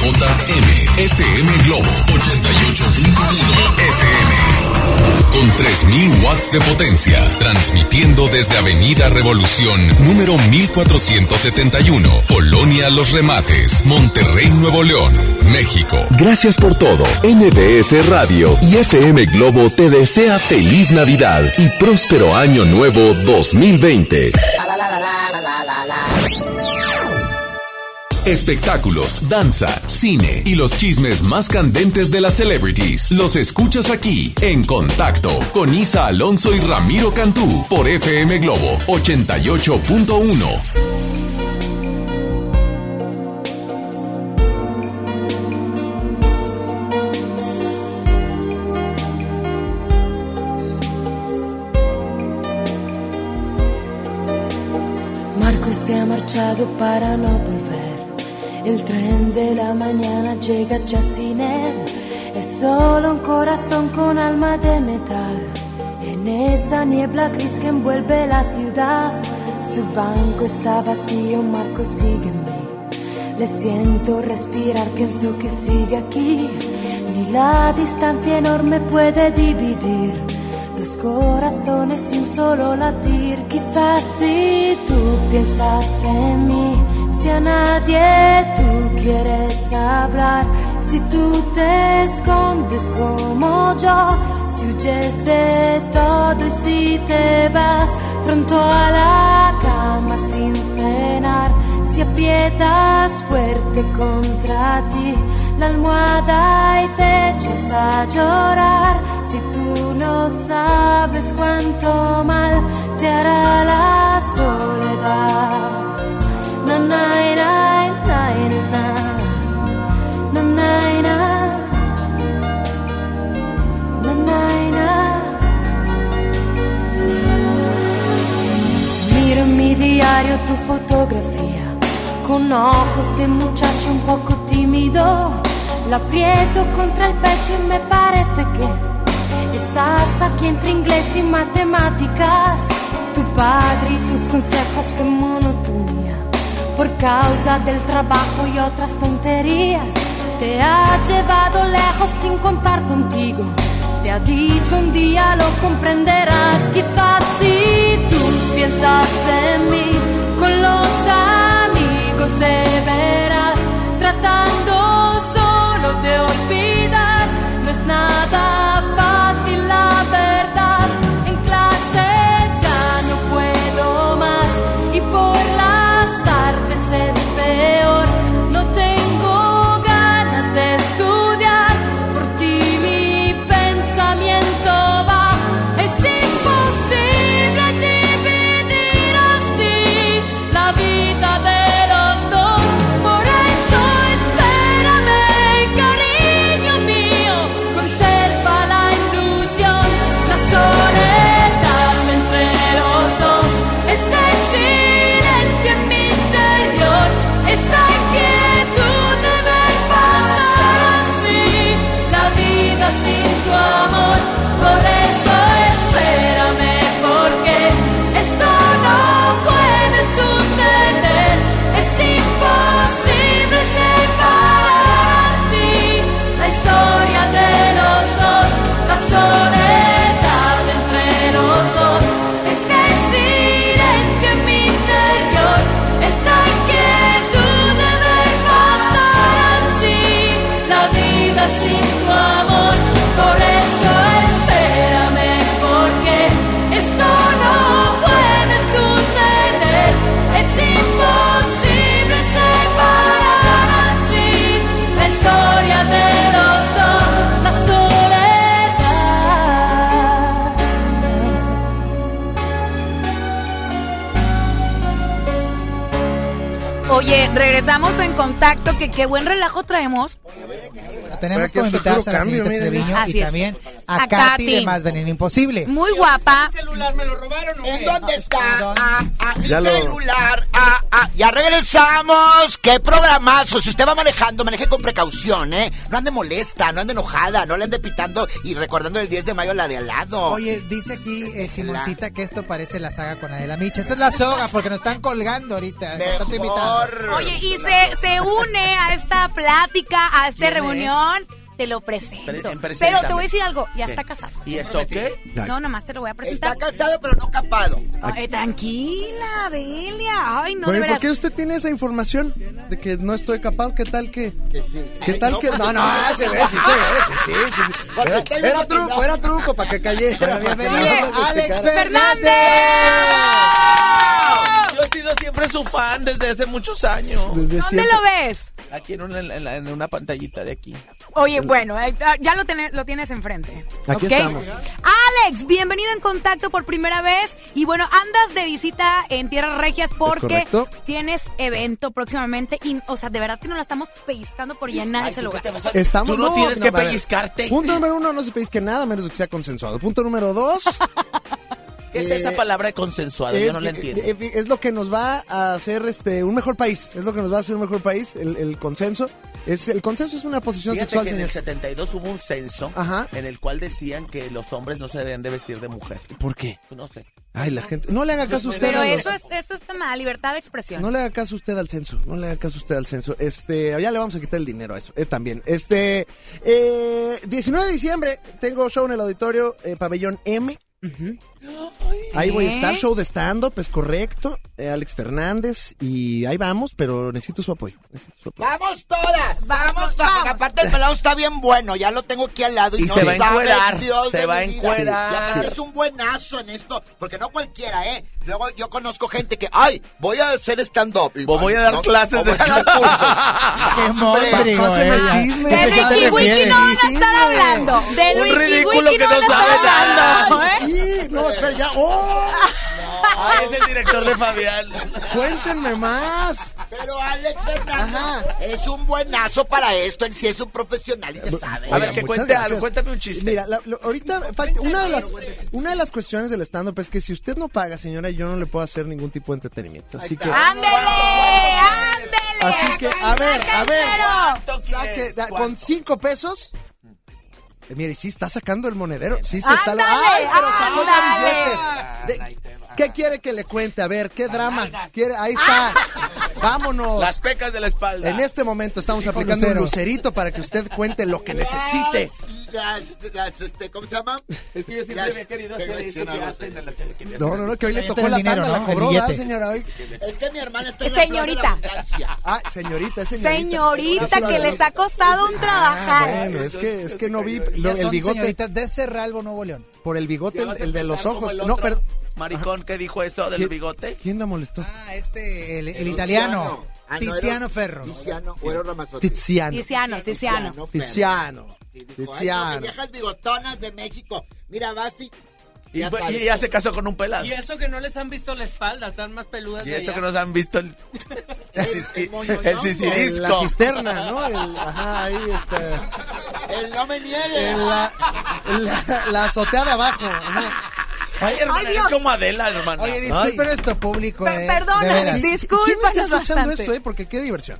XHJM 0.00 0.98
FM 0.98 1.58
Globo 1.64 1.90
88.1 2.08 3.10
FM. 3.76 4.34
Con 5.30 5.56
3000 5.56 6.24
watts 6.24 6.50
de 6.50 6.60
potencia, 6.60 7.18
transmitiendo 7.38 8.26
desde 8.28 8.56
Avenida 8.56 9.10
Revolución, 9.10 9.78
número 10.00 10.38
1471, 10.48 12.22
Colonia 12.28 12.88
Los 12.88 13.12
Remates, 13.12 13.84
Monterrey, 13.84 14.48
Nuevo 14.52 14.82
León, 14.82 15.12
México. 15.52 15.98
Gracias 16.18 16.56
por 16.56 16.74
todo. 16.76 17.04
MBS 17.22 18.06
Radio 18.08 18.56
y 18.62 18.76
FM 18.76 19.26
Globo 19.26 19.68
te 19.68 19.90
desea 19.90 20.38
feliz 20.38 20.92
Navidad 20.92 21.44
y 21.58 21.68
próspero 21.78 22.34
año 22.34 22.64
nuevo 22.64 23.00
2020. 23.26 24.32
Espectáculos, 28.26 29.30
danza, 29.30 29.80
cine 29.88 30.42
y 30.44 30.54
los 30.54 30.76
chismes 30.76 31.22
más 31.22 31.48
candentes 31.48 32.10
de 32.10 32.20
las 32.20 32.34
celebrities 32.34 33.10
los 33.10 33.34
escuchas 33.34 33.90
aquí 33.90 34.34
en 34.42 34.62
Contacto 34.62 35.30
con 35.52 35.72
Isa 35.72 36.06
Alonso 36.06 36.54
y 36.54 36.60
Ramiro 36.60 37.14
Cantú 37.14 37.66
por 37.68 37.88
FM 37.88 38.38
Globo 38.40 38.78
88.1. 38.86 40.90
Marco 55.40 55.72
se 55.72 55.98
ha 55.98 56.04
marchado 56.04 56.66
para 56.78 57.16
no 57.16 57.30
volver. 57.30 57.79
El 58.64 58.84
tren 58.84 59.32
de 59.32 59.54
la 59.54 59.72
mañana 59.72 60.34
llega 60.34 60.76
ya 60.86 61.02
sin 61.02 61.40
él. 61.40 61.74
Es 62.34 62.58
solo 62.60 63.12
un 63.12 63.18
corazón 63.18 63.88
con 63.88 64.18
alma 64.18 64.58
de 64.58 64.80
metal. 64.80 65.38
En 66.02 66.28
esa 66.28 66.84
niebla 66.84 67.30
gris 67.30 67.58
que 67.58 67.68
envuelve 67.68 68.26
la 68.26 68.44
ciudad. 68.44 69.12
Su 69.62 69.82
banco 69.94 70.44
está 70.44 70.82
vacío, 70.82 71.42
Marco 71.42 71.82
mí. 71.82 73.38
Le 73.38 73.46
siento 73.46 74.20
respirar, 74.20 74.86
pienso 74.88 75.36
que 75.38 75.48
sigue 75.48 75.96
aquí. 75.96 76.50
Ni 77.14 77.32
la 77.32 77.72
distancia 77.72 78.38
enorme 78.38 78.80
puede 78.80 79.30
dividir 79.30 80.12
dos 80.80 80.96
corazones 80.96 82.12
y 82.12 82.18
un 82.18 82.28
solo 82.28 82.76
latir. 82.76 83.38
Quizás 83.48 84.02
si 84.18 84.76
tú 84.86 85.30
piensas 85.30 86.04
en 86.04 86.48
mí, 86.48 86.72
si 87.20 87.28
a 87.28 87.38
nadie 87.38 88.54
tú 88.56 88.96
quieres 89.02 89.72
hablar, 89.72 90.44
si 90.80 90.98
tú 91.12 91.42
te 91.54 92.04
escondes 92.04 92.90
como 92.98 93.76
yo, 93.76 93.98
si 94.48 94.66
huyes 94.68 95.24
de 95.26 95.82
todo 95.92 96.46
y 96.46 96.50
si 96.50 96.98
te 97.06 97.48
vas 97.50 97.90
pronto 98.24 98.58
a 98.58 98.90
la 98.90 99.52
cama 99.62 100.16
sin 100.16 100.54
cenar, 100.54 101.50
si 101.84 102.00
aprietas 102.00 103.12
fuerte 103.28 103.82
contra 103.92 104.82
ti 104.90 105.14
la 105.58 105.66
almohada 105.66 106.84
y 106.84 106.88
te 106.96 107.30
echas 107.30 107.70
a 107.70 108.06
llorar, 108.06 108.96
si 109.30 109.38
tú 109.54 109.94
no 109.94 110.30
sabes 110.30 111.34
cuánto 111.36 112.24
mal 112.24 112.54
te 112.98 113.06
hará 113.08 113.64
la 113.64 114.22
soledad. 114.36 115.89
Diario 129.80 130.36
tu 130.46 130.54
fotografía 130.66 131.66
con 132.26 132.52
ojos 132.52 133.18
de 133.18 133.26
muchacho 133.26 133.90
un 133.90 134.00
poco 134.00 134.34
tímido. 134.46 135.02
La 135.88 135.96
aprieto 135.96 136.60
contra 136.76 137.08
el 137.08 137.14
pecho 137.14 137.52
y 137.58 137.68
me 137.68 137.80
parece 137.80 138.40
que 138.56 139.56
estás 139.56 140.22
aquí 140.22 140.46
entre 140.46 140.70
inglés 140.70 141.16
y 141.16 141.22
matemáticas. 141.22 142.62
Tu 143.14 143.22
padre 143.34 143.88
y 143.94 143.98
sus 144.08 144.28
consejos, 144.28 144.86
que 144.96 145.04
monotonía. 145.04 145.99
Por 146.80 146.96
causa 146.96 147.58
del 147.58 147.78
trabajo 147.80 148.46
y 148.46 148.58
otras 148.58 148.92
tonterías, 148.98 149.92
te 150.38 150.62
ha 150.62 150.98
llevado 151.06 151.62
lejos 151.64 152.08
sin 152.22 152.38
contar 152.38 152.80
contigo. 152.84 153.44
Te 154.02 154.10
ha 154.10 154.18
dicho 154.20 154.78
un 154.78 154.90
día 154.90 155.36
lo 155.36 155.44
comprenderás. 155.60 156.70
Quizás 156.72 157.22
si 157.38 157.98
tú 158.08 158.16
piensas 158.54 159.10
en 159.44 159.70
mí 159.70 159.90
con 160.38 160.50
los 160.62 160.88
amigos 161.68 162.38
de 162.40 162.64
veras, 162.86 163.58
tratando 163.98 165.22
solo 165.34 166.00
de 166.00 166.18
olvidar, 166.18 167.28
no 167.62 167.70
es 167.72 167.86
nada 167.86 168.49
regresamos 267.34 267.98
en 268.00 268.12
contacto, 268.12 268.76
que 268.76 268.90
qué 268.90 269.06
buen 269.06 269.26
relajo 269.26 269.62
traemos. 269.64 270.18
Tenemos 271.20 271.52
como 271.52 271.66
invitadas 271.66 272.06
a 272.08 272.12
la 272.12 272.22
señorita 272.24 272.48
Treviño 272.48 272.96
Así 272.96 273.12
y 273.16 273.20
es. 273.20 273.24
también 273.26 273.56
a, 273.86 273.94
A 273.96 274.08
Katy 274.08 274.16
Katy. 274.30 274.54
de 274.56 274.60
Más 274.62 274.82
Veneno 274.82 275.08
Imposible. 275.08 275.66
Muy 275.66 275.92
guapa. 275.92 276.50
celular 276.52 276.94
me 276.94 277.04
lo 277.04 277.14
robaron 277.16 277.64
¿En 277.64 277.84
dónde 277.84 278.14
está? 278.14 278.38
Ah, 278.76 279.04
ah, 279.18 279.34
mi 279.38 279.48
Ya 279.48 279.60
lo- 279.60 279.70
celular. 279.70 280.46
Ah, 280.52 280.82
ah, 281.00 281.10
ya 281.14 281.30
regresamos. 281.30 282.58
¿Qué 282.58 282.80
programazo? 282.80 283.60
Si 283.60 283.70
usted 283.70 283.86
va 283.86 283.94
manejando, 283.94 284.44
maneje 284.44 284.66
con 284.66 284.82
precaución, 284.82 285.52
¿eh? 285.54 285.72
No 285.88 285.98
ande 285.98 286.10
molesta, 286.10 286.72
no 286.72 286.80
ande 286.80 286.92
enojada, 286.92 287.46
no 287.46 287.56
le 287.56 287.64
ande 287.64 287.78
pitando 287.78 288.28
y 288.44 288.54
recordando 288.54 289.00
el 289.00 289.08
10 289.08 289.24
de 289.24 289.34
mayo 289.34 289.54
la 289.54 289.68
de 289.68 289.78
al 289.78 289.86
lado. 289.86 290.32
Oye, 290.32 290.60
dice 290.68 290.94
aquí 290.94 291.22
eh, 291.34 291.48
Simoncita 291.48 292.10
que 292.10 292.22
esto 292.22 292.42
parece 292.42 292.80
la 292.80 292.90
saga 292.90 293.18
con 293.18 293.32
Adela 293.32 293.56
Micha. 293.56 293.80
Esta 293.80 293.94
es 293.94 293.98
la 293.98 294.12
soga 294.12 294.48
porque 294.48 294.70
nos 294.70 294.78
están 294.78 295.00
colgando 295.00 295.54
ahorita. 295.54 295.94
invitando. 296.24 297.16
Oye, 297.16 297.36
y 297.36 297.56
se, 297.58 297.96
se 298.00 298.20
une 298.20 298.76
a 298.78 298.94
esta 298.94 299.28
plática, 299.30 300.10
a 300.12 300.28
esta 300.28 300.50
reunión. 300.50 301.26
Te 301.60 301.66
lo 301.66 301.82
presento. 301.82 302.24
Pre- 302.58 302.74
Pero 302.74 303.00
te 303.00 303.12
voy 303.12 303.18
a 303.18 303.22
decir 303.24 303.42
algo, 303.42 303.68
ya 303.76 303.84
¿Qué? 303.84 303.92
está 303.92 304.02
casado. 304.02 304.32
¿Y 304.46 304.56
eso 304.56 304.86
qué? 304.86 305.20
No, 305.46 305.60
nomás 305.60 305.84
te 305.84 305.92
lo 305.92 306.00
voy 306.00 306.08
a 306.08 306.14
presentar. 306.14 306.54
Está 306.54 306.70
casado, 306.70 306.98
pero 307.02 307.16
no 307.16 307.30
capado. 307.30 307.78
Ay, 308.00 308.28
tranquila, 308.28 309.50
Delia. 309.50 310.40
Ay, 310.42 310.54
no, 310.54 310.68
Bueno, 310.68 310.80
de 310.80 310.86
¿y 310.86 310.90
¿por 310.92 311.00
qué 311.00 311.10
usted 311.10 311.30
tiene 311.30 311.56
esa 311.56 311.68
información 311.68 312.32
de 312.70 312.78
que 312.78 312.96
no 312.96 313.12
estoy 313.12 313.42
capaz? 313.42 313.74
¿Qué 313.74 313.84
tal 313.84 314.10
que? 314.10 314.32
¿Qué 315.04 315.12
tal 315.20 315.38
que? 315.38 315.50
No, 315.50 315.70
no, 315.70 315.92
pues, 316.06 316.16
se 316.16 316.28
ve, 316.30 316.40
sí, 316.50 316.56
se 316.56 316.72
ve, 316.72 316.80
sí, 317.06 317.12
sí, 317.26 317.32
sí, 317.54 317.62
sí. 317.66 317.72
Era, 318.06 318.48
era 318.48 318.64
truco, 318.66 319.04
era 319.04 319.18
truco 319.18 319.52
para 319.52 319.68
que 319.68 319.82
cayera. 319.82 320.38
bienvenido, 320.38 321.12
Alex 321.26 321.62
Yo 324.74 324.82
he 324.82 324.88
sido 324.96 325.14
siempre 325.20 325.46
su 325.48 325.62
fan 325.64 326.06
desde 326.06 326.30
hace 326.30 326.46
muchos 326.46 326.82
años. 326.84 327.22
¿Dónde 327.34 327.84
lo 327.84 328.00
ves? 328.00 328.46
Aquí 328.72 328.94
en 328.94 329.02
una, 329.02 329.18
en 329.20 329.44
la- 329.44 329.56
en 329.56 329.68
una 329.68 329.88
pantallita 329.88 330.44
de 330.44 330.52
aquí. 330.52 330.74
Oye, 331.14 331.40
bueno, 331.40 331.76
ya 332.20 332.34
lo, 332.36 332.44
lo 332.72 332.84
tienes 332.84 333.10
enfrente. 333.10 333.64
Aquí 333.86 334.06
¿ok? 334.06 334.12
estamos. 334.12 334.44
Alex, 335.26 335.46
bienvenido 335.46 335.90
en 335.92 336.00
contacto 336.00 336.50
por 336.50 336.64
primera 336.64 337.02
vez. 337.02 337.36
Y 337.54 337.64
bueno, 337.64 337.84
andas 337.84 338.34
de 338.34 338.44
visita 338.44 339.04
en 339.08 339.28
Tierras 339.28 339.58
Regias 339.58 339.90
porque 339.98 340.46
tienes 340.86 341.22
evento 341.38 341.90
próximamente. 341.90 342.58
Y, 342.62 342.78
o 342.86 342.96
sea, 342.96 343.10
de 343.10 343.18
verdad 343.20 343.40
que 343.40 343.48
nos 343.48 343.56
la 343.56 343.62
estamos 343.62 343.88
pellizcando 344.06 344.54
por 344.54 344.70
llenar 344.70 345.08
ese 345.08 345.22
lugar. 345.22 345.42
Estamos, 345.74 346.16
Tú 346.16 346.22
no 346.22 346.32
tienes 346.32 346.60
que 346.60 346.70
pellizcarte. 346.70 347.48
Punto 347.48 347.74
número 347.74 347.96
uno, 347.96 348.12
no 348.12 348.22
se 348.22 348.30
pellizque 348.30 348.60
nada, 348.60 348.82
a 348.84 348.86
menos 348.86 349.04
de 349.04 349.10
que 349.10 349.16
sea 349.16 349.26
consensuado. 349.26 349.78
Punto 349.78 350.02
número 350.02 350.32
dos. 350.32 350.62
¿Qué 351.92 352.00
es 352.00 352.06
eh, 352.10 352.16
esa 352.16 352.32
palabra 352.32 352.68
de 352.68 352.72
consensuado? 352.74 353.36
Yo 353.38 353.52
no 353.52 353.60
la 353.60 353.70
entiendo. 353.70 354.02
eh, 354.04 354.16
eh, 354.20 354.30
es 354.34 354.48
lo 354.48 354.60
que 354.60 354.72
nos 354.72 354.92
va 354.92 355.24
a 355.28 355.54
hacer 355.54 355.84
este 355.86 356.22
un 356.24 356.34
mejor 356.34 356.56
país. 356.56 356.90
Es 356.94 357.04
lo 357.04 357.12
que 357.12 357.20
nos 357.22 357.32
va 357.32 357.38
a 357.38 357.40
hacer 357.40 357.54
un 357.56 357.62
mejor 357.62 357.80
país, 357.82 358.14
el, 358.16 358.36
el 358.36 358.58
consenso. 358.58 359.08
Es, 359.46 359.68
el 359.68 359.80
consenso 359.80 360.16
es 360.18 360.24
una 360.24 360.40
posición 360.42 360.74
Fíjate 360.74 360.90
sexual, 360.90 361.06
que 361.06 361.14
en 361.14 361.20
el 361.20 361.30
72 361.30 361.94
hubo 361.94 362.10
un 362.10 362.18
censo 362.18 362.70
Ajá. 362.76 363.08
en 363.12 363.24
el 363.24 363.40
cual 363.40 363.58
decían 363.58 364.06
que 364.06 364.30
los 364.30 364.52
hombres 364.52 364.78
no 364.78 364.86
se 364.88 364.98
debían 364.98 365.22
de 365.22 365.30
vestir 365.30 365.60
de 365.60 365.68
mujer. 365.68 365.98
¿Por 366.18 366.34
qué? 366.34 366.58
No 366.76 366.86
sé. 366.88 367.06
Ay, 367.32 367.50
la 367.50 367.62
gente. 367.62 367.90
No 367.92 368.04
le 368.04 368.12
haga 368.12 368.26
caso 368.26 368.48
a 368.48 368.52
usted. 368.52 368.66
Pero 368.66 368.80
a 368.80 368.86
los- 368.86 368.98
eso, 369.00 369.10
es, 369.10 369.22
eso 369.30 369.54
está 369.54 369.72
mal, 369.74 369.98
libertad 369.98 370.32
de 370.34 370.40
expresión. 370.40 370.82
No 370.82 370.90
le 370.90 370.98
haga 370.98 371.10
caso 371.10 371.36
usted 371.36 371.56
al 371.56 371.68
censo, 371.68 371.98
no 372.06 372.16
le 372.16 372.26
haga 372.26 372.36
caso 372.36 372.58
usted 372.58 372.74
al 372.74 372.86
censo. 372.86 373.16
Este, 373.18 373.70
ya 373.80 373.90
le 373.90 373.98
vamos 373.98 374.14
a 374.14 374.20
quitar 374.20 374.38
el 374.40 374.46
dinero 374.46 374.74
a 374.74 374.78
eso, 374.78 374.92
eh, 374.96 375.06
también. 375.06 375.42
Este, 375.46 376.06
eh, 376.44 377.18
19 377.26 377.66
de 377.66 377.72
diciembre 377.72 378.20
tengo 378.40 378.68
show 378.68 378.84
en 378.86 378.92
el 378.92 379.00
auditorio 379.00 379.56
eh, 379.64 379.76
Pabellón 379.76 380.18
M. 380.24 380.58
Ahí 382.14 382.30
voy 382.30 382.46
a 382.46 382.50
estar, 382.50 382.74
¿Eh? 382.74 382.78
show 382.78 382.94
de 382.94 383.04
stand-up, 383.04 383.54
es 383.56 383.68
correcto. 383.68 384.38
eh, 384.56 384.68
Alex 384.68 384.94
Fernández, 384.94 385.74
y 385.80 386.26
ahí 386.26 386.36
vamos, 386.36 386.72
pero 386.76 387.12
necesito 387.12 387.42
su 387.42 387.52
apoyo. 387.52 387.76
necesito 387.92 388.16
su 388.22 388.28
apoyo. 388.30 388.48
Vamos 388.48 388.84
todas, 388.86 389.46
vamos 389.46 389.96
todas, 389.96 390.10
porque 390.12 390.28
aparte 390.28 390.62
el 390.62 390.70
pelado 390.70 390.92
está 390.94 391.14
bien 391.14 391.40
bueno, 391.40 391.76
ya 391.76 391.90
lo 391.90 392.02
tengo 392.02 392.26
aquí 392.26 392.42
al 392.42 392.54
lado 392.54 392.76
y, 392.76 392.82
Y 392.82 392.86
no 392.86 392.94
se 392.94 393.04
va 393.04 393.12
a 393.12 393.16
sabe 393.16 393.30
encuerar, 393.30 393.78
Dios 393.78 394.10
se 394.10 394.18
de 394.18 394.26
va 394.26 394.34
a 394.36 394.44
encuerar. 394.44 395.14
Aparte 395.14 395.48
es 395.48 395.58
un 395.58 395.72
buenazo 395.72 396.40
en 396.40 396.50
esto, 396.50 396.82
porque 396.98 397.16
no 397.18 397.30
cualquiera, 397.30 397.86
¿eh? 397.96 398.04
Luego 398.26 398.50
yo 398.50 398.68
conozco 398.68 399.08
gente 399.08 399.38
que, 399.38 399.48
ay, 399.52 399.80
voy 399.98 400.18
a 400.18 400.32
hacer 400.32 400.60
stand-up. 400.60 401.12
y, 401.14 401.24
voy 401.24 401.54
a 401.54 401.60
dar 401.60 401.74
no, 401.74 401.82
clases 401.82 402.20
o 402.20 402.24
de 402.24 402.32
a 402.32 402.36
cursos. 402.36 403.08
Qué 404.40 404.52
eh. 404.52 405.00
chisme. 405.12 405.50
De 405.50 405.72
¿qué 405.72 405.84
Ricky 405.84 406.10
Wiki 406.10 406.48
no 406.48 406.54
van 406.54 406.76
a 406.76 406.92
estar 406.92 407.16
hablando. 407.16 407.80
De 407.94 408.14
Un 408.20 408.24
Ricky 408.24 408.36
ridículo 408.36 408.80
Wiki 408.90 408.98
que 408.98 409.04
no 409.04 409.10
no 409.10 409.20
van 409.20 409.24
a 409.24 409.28
sabe 409.28 409.54
estar 409.54 409.88
nada. 409.88 410.24
hablando, 410.26 410.42
¿eh? 410.44 410.58
Sí, 410.66 411.08
no, 411.30 411.34
espera, 411.34 411.52
ya. 411.58 411.70
¡Oh! 411.76 412.30
Ay, 413.16 413.46
es 413.50 413.60
el 413.60 413.66
director 413.66 414.04
de 414.04 414.16
Fabián. 414.16 414.66
Cuéntenme 415.12 415.74
más. 415.76 416.38
Pero 416.70 416.98
Alex 417.00 417.40
Fernández 417.42 418.26
es 418.40 418.66
un 418.68 418.86
buenazo 418.86 419.44
para 419.44 419.74
esto, 419.74 420.04
él 420.06 420.14
sí 420.14 420.28
es 420.28 420.40
un 420.40 420.50
profesional 420.50 421.16
y 421.16 421.20
te 421.20 421.32
sabe. 421.32 421.68
A 421.72 421.78
ver, 421.78 421.92
que 421.92 422.02
cuente 422.02 422.26
gracias. 422.26 422.46
algo, 422.46 422.60
cuéntame 422.60 422.92
un 422.92 422.98
chiste. 423.00 423.24
Mira, 423.24 423.46
la- 423.46 423.60
ahorita 423.82 424.22
una 424.60 424.84
de 424.84 424.88
las 424.90 425.12
una 425.52 425.70
de 425.70 425.76
las 425.76 425.90
cuestiones 425.90 426.30
del 426.30 426.40
stand 426.42 426.68
up 426.68 426.78
es 426.78 426.88
que 426.88 427.00
si 427.00 427.12
usted 427.12 427.36
no 427.36 427.48
paga, 427.48 427.76
señora, 427.76 428.10
yo 428.10 428.28
no 428.28 428.36
le 428.36 428.46
puedo 428.46 428.62
hacer 428.64 428.86
ningún 428.86 429.10
tipo 429.10 429.32
de 429.32 429.36
entretenimiento. 429.38 429.98
Así 429.98 430.16
que 430.16 430.30
¡Ándele! 430.30 430.68
¡Ándele! 430.76 432.16
así 432.42 432.78
que 432.78 432.88
a 433.02 433.14
ver, 433.16 433.50
a 433.50 433.64
ver, 433.64 433.86
¿Cuánto 434.46 434.60
saque- 434.62 435.12
da- 435.14 435.28
con 435.28 435.56
cinco 435.56 435.98
pesos 435.98 436.52
Mire, 437.76 437.94
sí 437.94 438.08
está 438.08 438.28
sacando 438.28 438.68
el 438.68 438.74
monedero. 438.74 439.18
Sí 439.22 439.40
se 439.40 439.52
está. 439.52 439.72
¡Ay, 439.72 440.24
pero 440.34 440.48
sacó 440.58 440.80
billetes! 440.84 441.58
De- 442.06 442.38
¿Qué 442.76 442.92
quiere 442.92 443.18
que 443.18 443.32
le 443.32 443.44
cuente? 443.44 443.82
A 443.82 443.88
ver, 443.88 444.10
¿qué 444.10 444.28
drama? 444.28 444.68
¿Quiere? 444.92 445.16
Ahí 445.16 445.32
está. 445.34 445.72
Vámonos. 446.42 447.00
Las 447.00 447.20
pecas 447.20 447.52
de 447.52 447.60
la 447.60 447.66
espalda. 447.68 448.08
En 448.10 448.20
este 448.20 448.44
momento 448.44 448.80
estamos 448.80 449.06
aplicando 449.06 449.46
un 449.46 449.54
lucerito 449.54 450.12
para 450.12 450.30
que 450.32 450.40
usted 450.40 450.68
cuente 450.74 451.06
lo 451.06 451.22
que 451.22 451.34
necesite. 451.34 452.10
Las, 452.52 452.82
las, 453.14 453.40
este, 453.40 453.70
¿Cómo 453.70 453.86
se 453.88 453.94
llama? 453.96 454.18
Es 454.54 454.64
que 454.64 454.76
yo 454.78 454.84
siempre 454.84 454.94
Ya 454.96 455.02
había 455.04 455.14
sé, 455.14 455.26
querido 455.26 455.54
hacer 455.56 455.70
esto 455.80 456.04
que 456.06 456.18
una 456.18 456.28
hacen 456.28 456.56
en 456.56 456.66
la 456.66 456.72
tele. 456.72 456.94
quería 456.94 457.18
No, 457.18 457.36
no, 457.36 457.46
no, 457.46 457.56
que 457.56 457.66
hoy 457.66 457.72
le 457.74 457.82
tocó 457.82 458.02
la 458.02 458.08
el 458.08 458.14
dinero, 458.16 458.42
tanda, 458.42 458.52
la 458.52 458.58
¿no? 458.58 458.66
El 458.68 458.74
cobró, 458.74 458.88
¿verdad, 458.90 459.06
billete. 459.08 459.22
señora? 459.22 459.48
Hoy. 459.50 459.64
Es 460.00 460.18
que 460.18 460.30
mi 460.30 460.38
hermana 460.40 460.68
está 460.70 460.86
en 460.86 460.92
la 460.92 461.00
de 461.00 461.06
la 461.06 461.12
Señorita. 461.14 461.48
abundancia. 461.50 462.18
Ah, 462.24 462.42
señorita, 462.52 463.04
señorita. 463.04 463.36
Señorita, 463.36 464.20
que 464.28 464.38
les 464.38 464.60
ha 464.60 464.70
costado 464.72 465.26
un 465.28 465.36
trabajar. 465.36 466.08
Ah, 466.08 466.24
Bueno, 466.28 466.40
es 466.44 466.56
que, 466.56 466.82
es 466.82 466.94
que 466.96 467.08
no 467.10 467.22
vi 467.22 467.36
el 467.36 467.90
bigote. 467.90 468.34
de 468.48 468.68
Cerralbo, 468.68 469.22
Nuevo 469.22 469.44
León. 469.44 469.64
Por 469.84 469.96
el 469.96 470.06
bigote, 470.08 470.42
el, 470.42 470.56
el 470.60 470.72
de 470.72 470.84
los 470.84 471.06
ojos. 471.06 471.32
el 471.32 471.46
No, 471.46 471.56
pero. 471.56 471.80
Maricón 472.20 472.62
que 472.62 472.78
dijo 472.78 473.02
eso 473.02 473.28
del 473.30 473.38
¿Quién- 473.38 473.48
bigote. 473.48 473.96
¿Quién 474.02 474.18
la 474.18 474.26
molestó? 474.26 474.62
Ah, 474.66 474.94
este, 474.94 475.58
el, 475.58 475.68
el 475.68 475.88
italiano. 475.88 476.64
Ah, 476.88 476.98
no, 477.00 477.06
era- 477.06 477.14
Tiziano 477.20 477.48
Ferro. 477.48 477.84
Tiziano, 477.84 478.36
o 478.40 478.50
era 478.50 478.62
Ramazotti. 478.62 479.08
Tiziano. 479.10 479.56
Tiziano, 479.56 480.00
Tiziano. 480.02 480.52
Ferro. 480.52 480.66
Tiziano. 480.68 481.56
Sí, 481.72 481.86
dijo, 481.96 481.98
"Ay, 481.98 482.06
no, 482.06 482.12
Tiziano. 482.12 482.60
viejas 482.60 482.90
bigotonas 482.90 483.60
de 483.60 483.72
México. 483.72 484.24
Mira, 484.48 484.72
vas 484.72 484.92
y... 485.00 485.10
Y, 485.72 485.78
Ya 485.78 485.90
y 486.10 486.24
ya 486.24 486.36
se 486.36 486.50
casó 486.50 486.72
con 486.72 486.84
un 486.88 486.96
pelado. 486.96 487.24
Y 487.24 487.30
eso 487.32 487.56
que 487.56 487.68
no 487.68 487.78
les 487.78 487.96
han 487.96 488.10
visto 488.10 488.34
la 488.34 488.42
espalda, 488.42 488.88
están 488.88 489.12
más 489.12 489.26
peludas 489.26 489.64
Y 489.64 489.70
de 489.70 489.76
eso 489.76 489.92
allá. 489.92 489.94
que 489.94 490.00
nos 490.00 490.16
han 490.16 490.32
visto 490.32 490.58
el, 490.58 490.74
el, 491.52 491.66
cis- 491.94 492.10
moñonongo. 492.10 492.42
el 492.42 493.22
La 493.22 493.38
cisterna, 493.38 494.10
¿no? 494.10 494.26
El- 494.26 494.58
ajá, 494.58 495.04
ahí 495.04 495.16
está. 495.32 495.90
El 496.58 496.70
no 496.70 496.86
me 496.88 496.98
niegue. 496.98 497.50
En 497.52 497.68
la, 497.68 497.92
la, 498.58 499.06
la 499.12 499.24
azotea 499.26 499.64
de 499.64 499.70
abajo. 499.70 500.06
ajá. 500.06 500.69
Ay, 501.20 501.36
hermana, 501.40 501.68
Ay, 501.68 501.74
Dios. 501.74 501.86
es 501.86 501.92
como 501.92 502.10
Adela, 502.10 502.48
hermana. 502.50 502.82
Oye, 502.82 503.00
disculpe 503.00 503.44
nuestro 503.44 503.76
público. 503.76 504.24
Per- 504.24 504.40
eh, 504.40 504.46
perdona, 504.46 504.80
veras. 504.82 505.20
¿Quién 505.20 505.34
está 505.34 505.48
escuchando 505.88 506.16
bastante. 506.16 506.62
esto, 506.62 506.72
eh? 506.74 506.80
Porque 506.80 507.06
qué 507.06 507.20
diversión. 507.20 507.58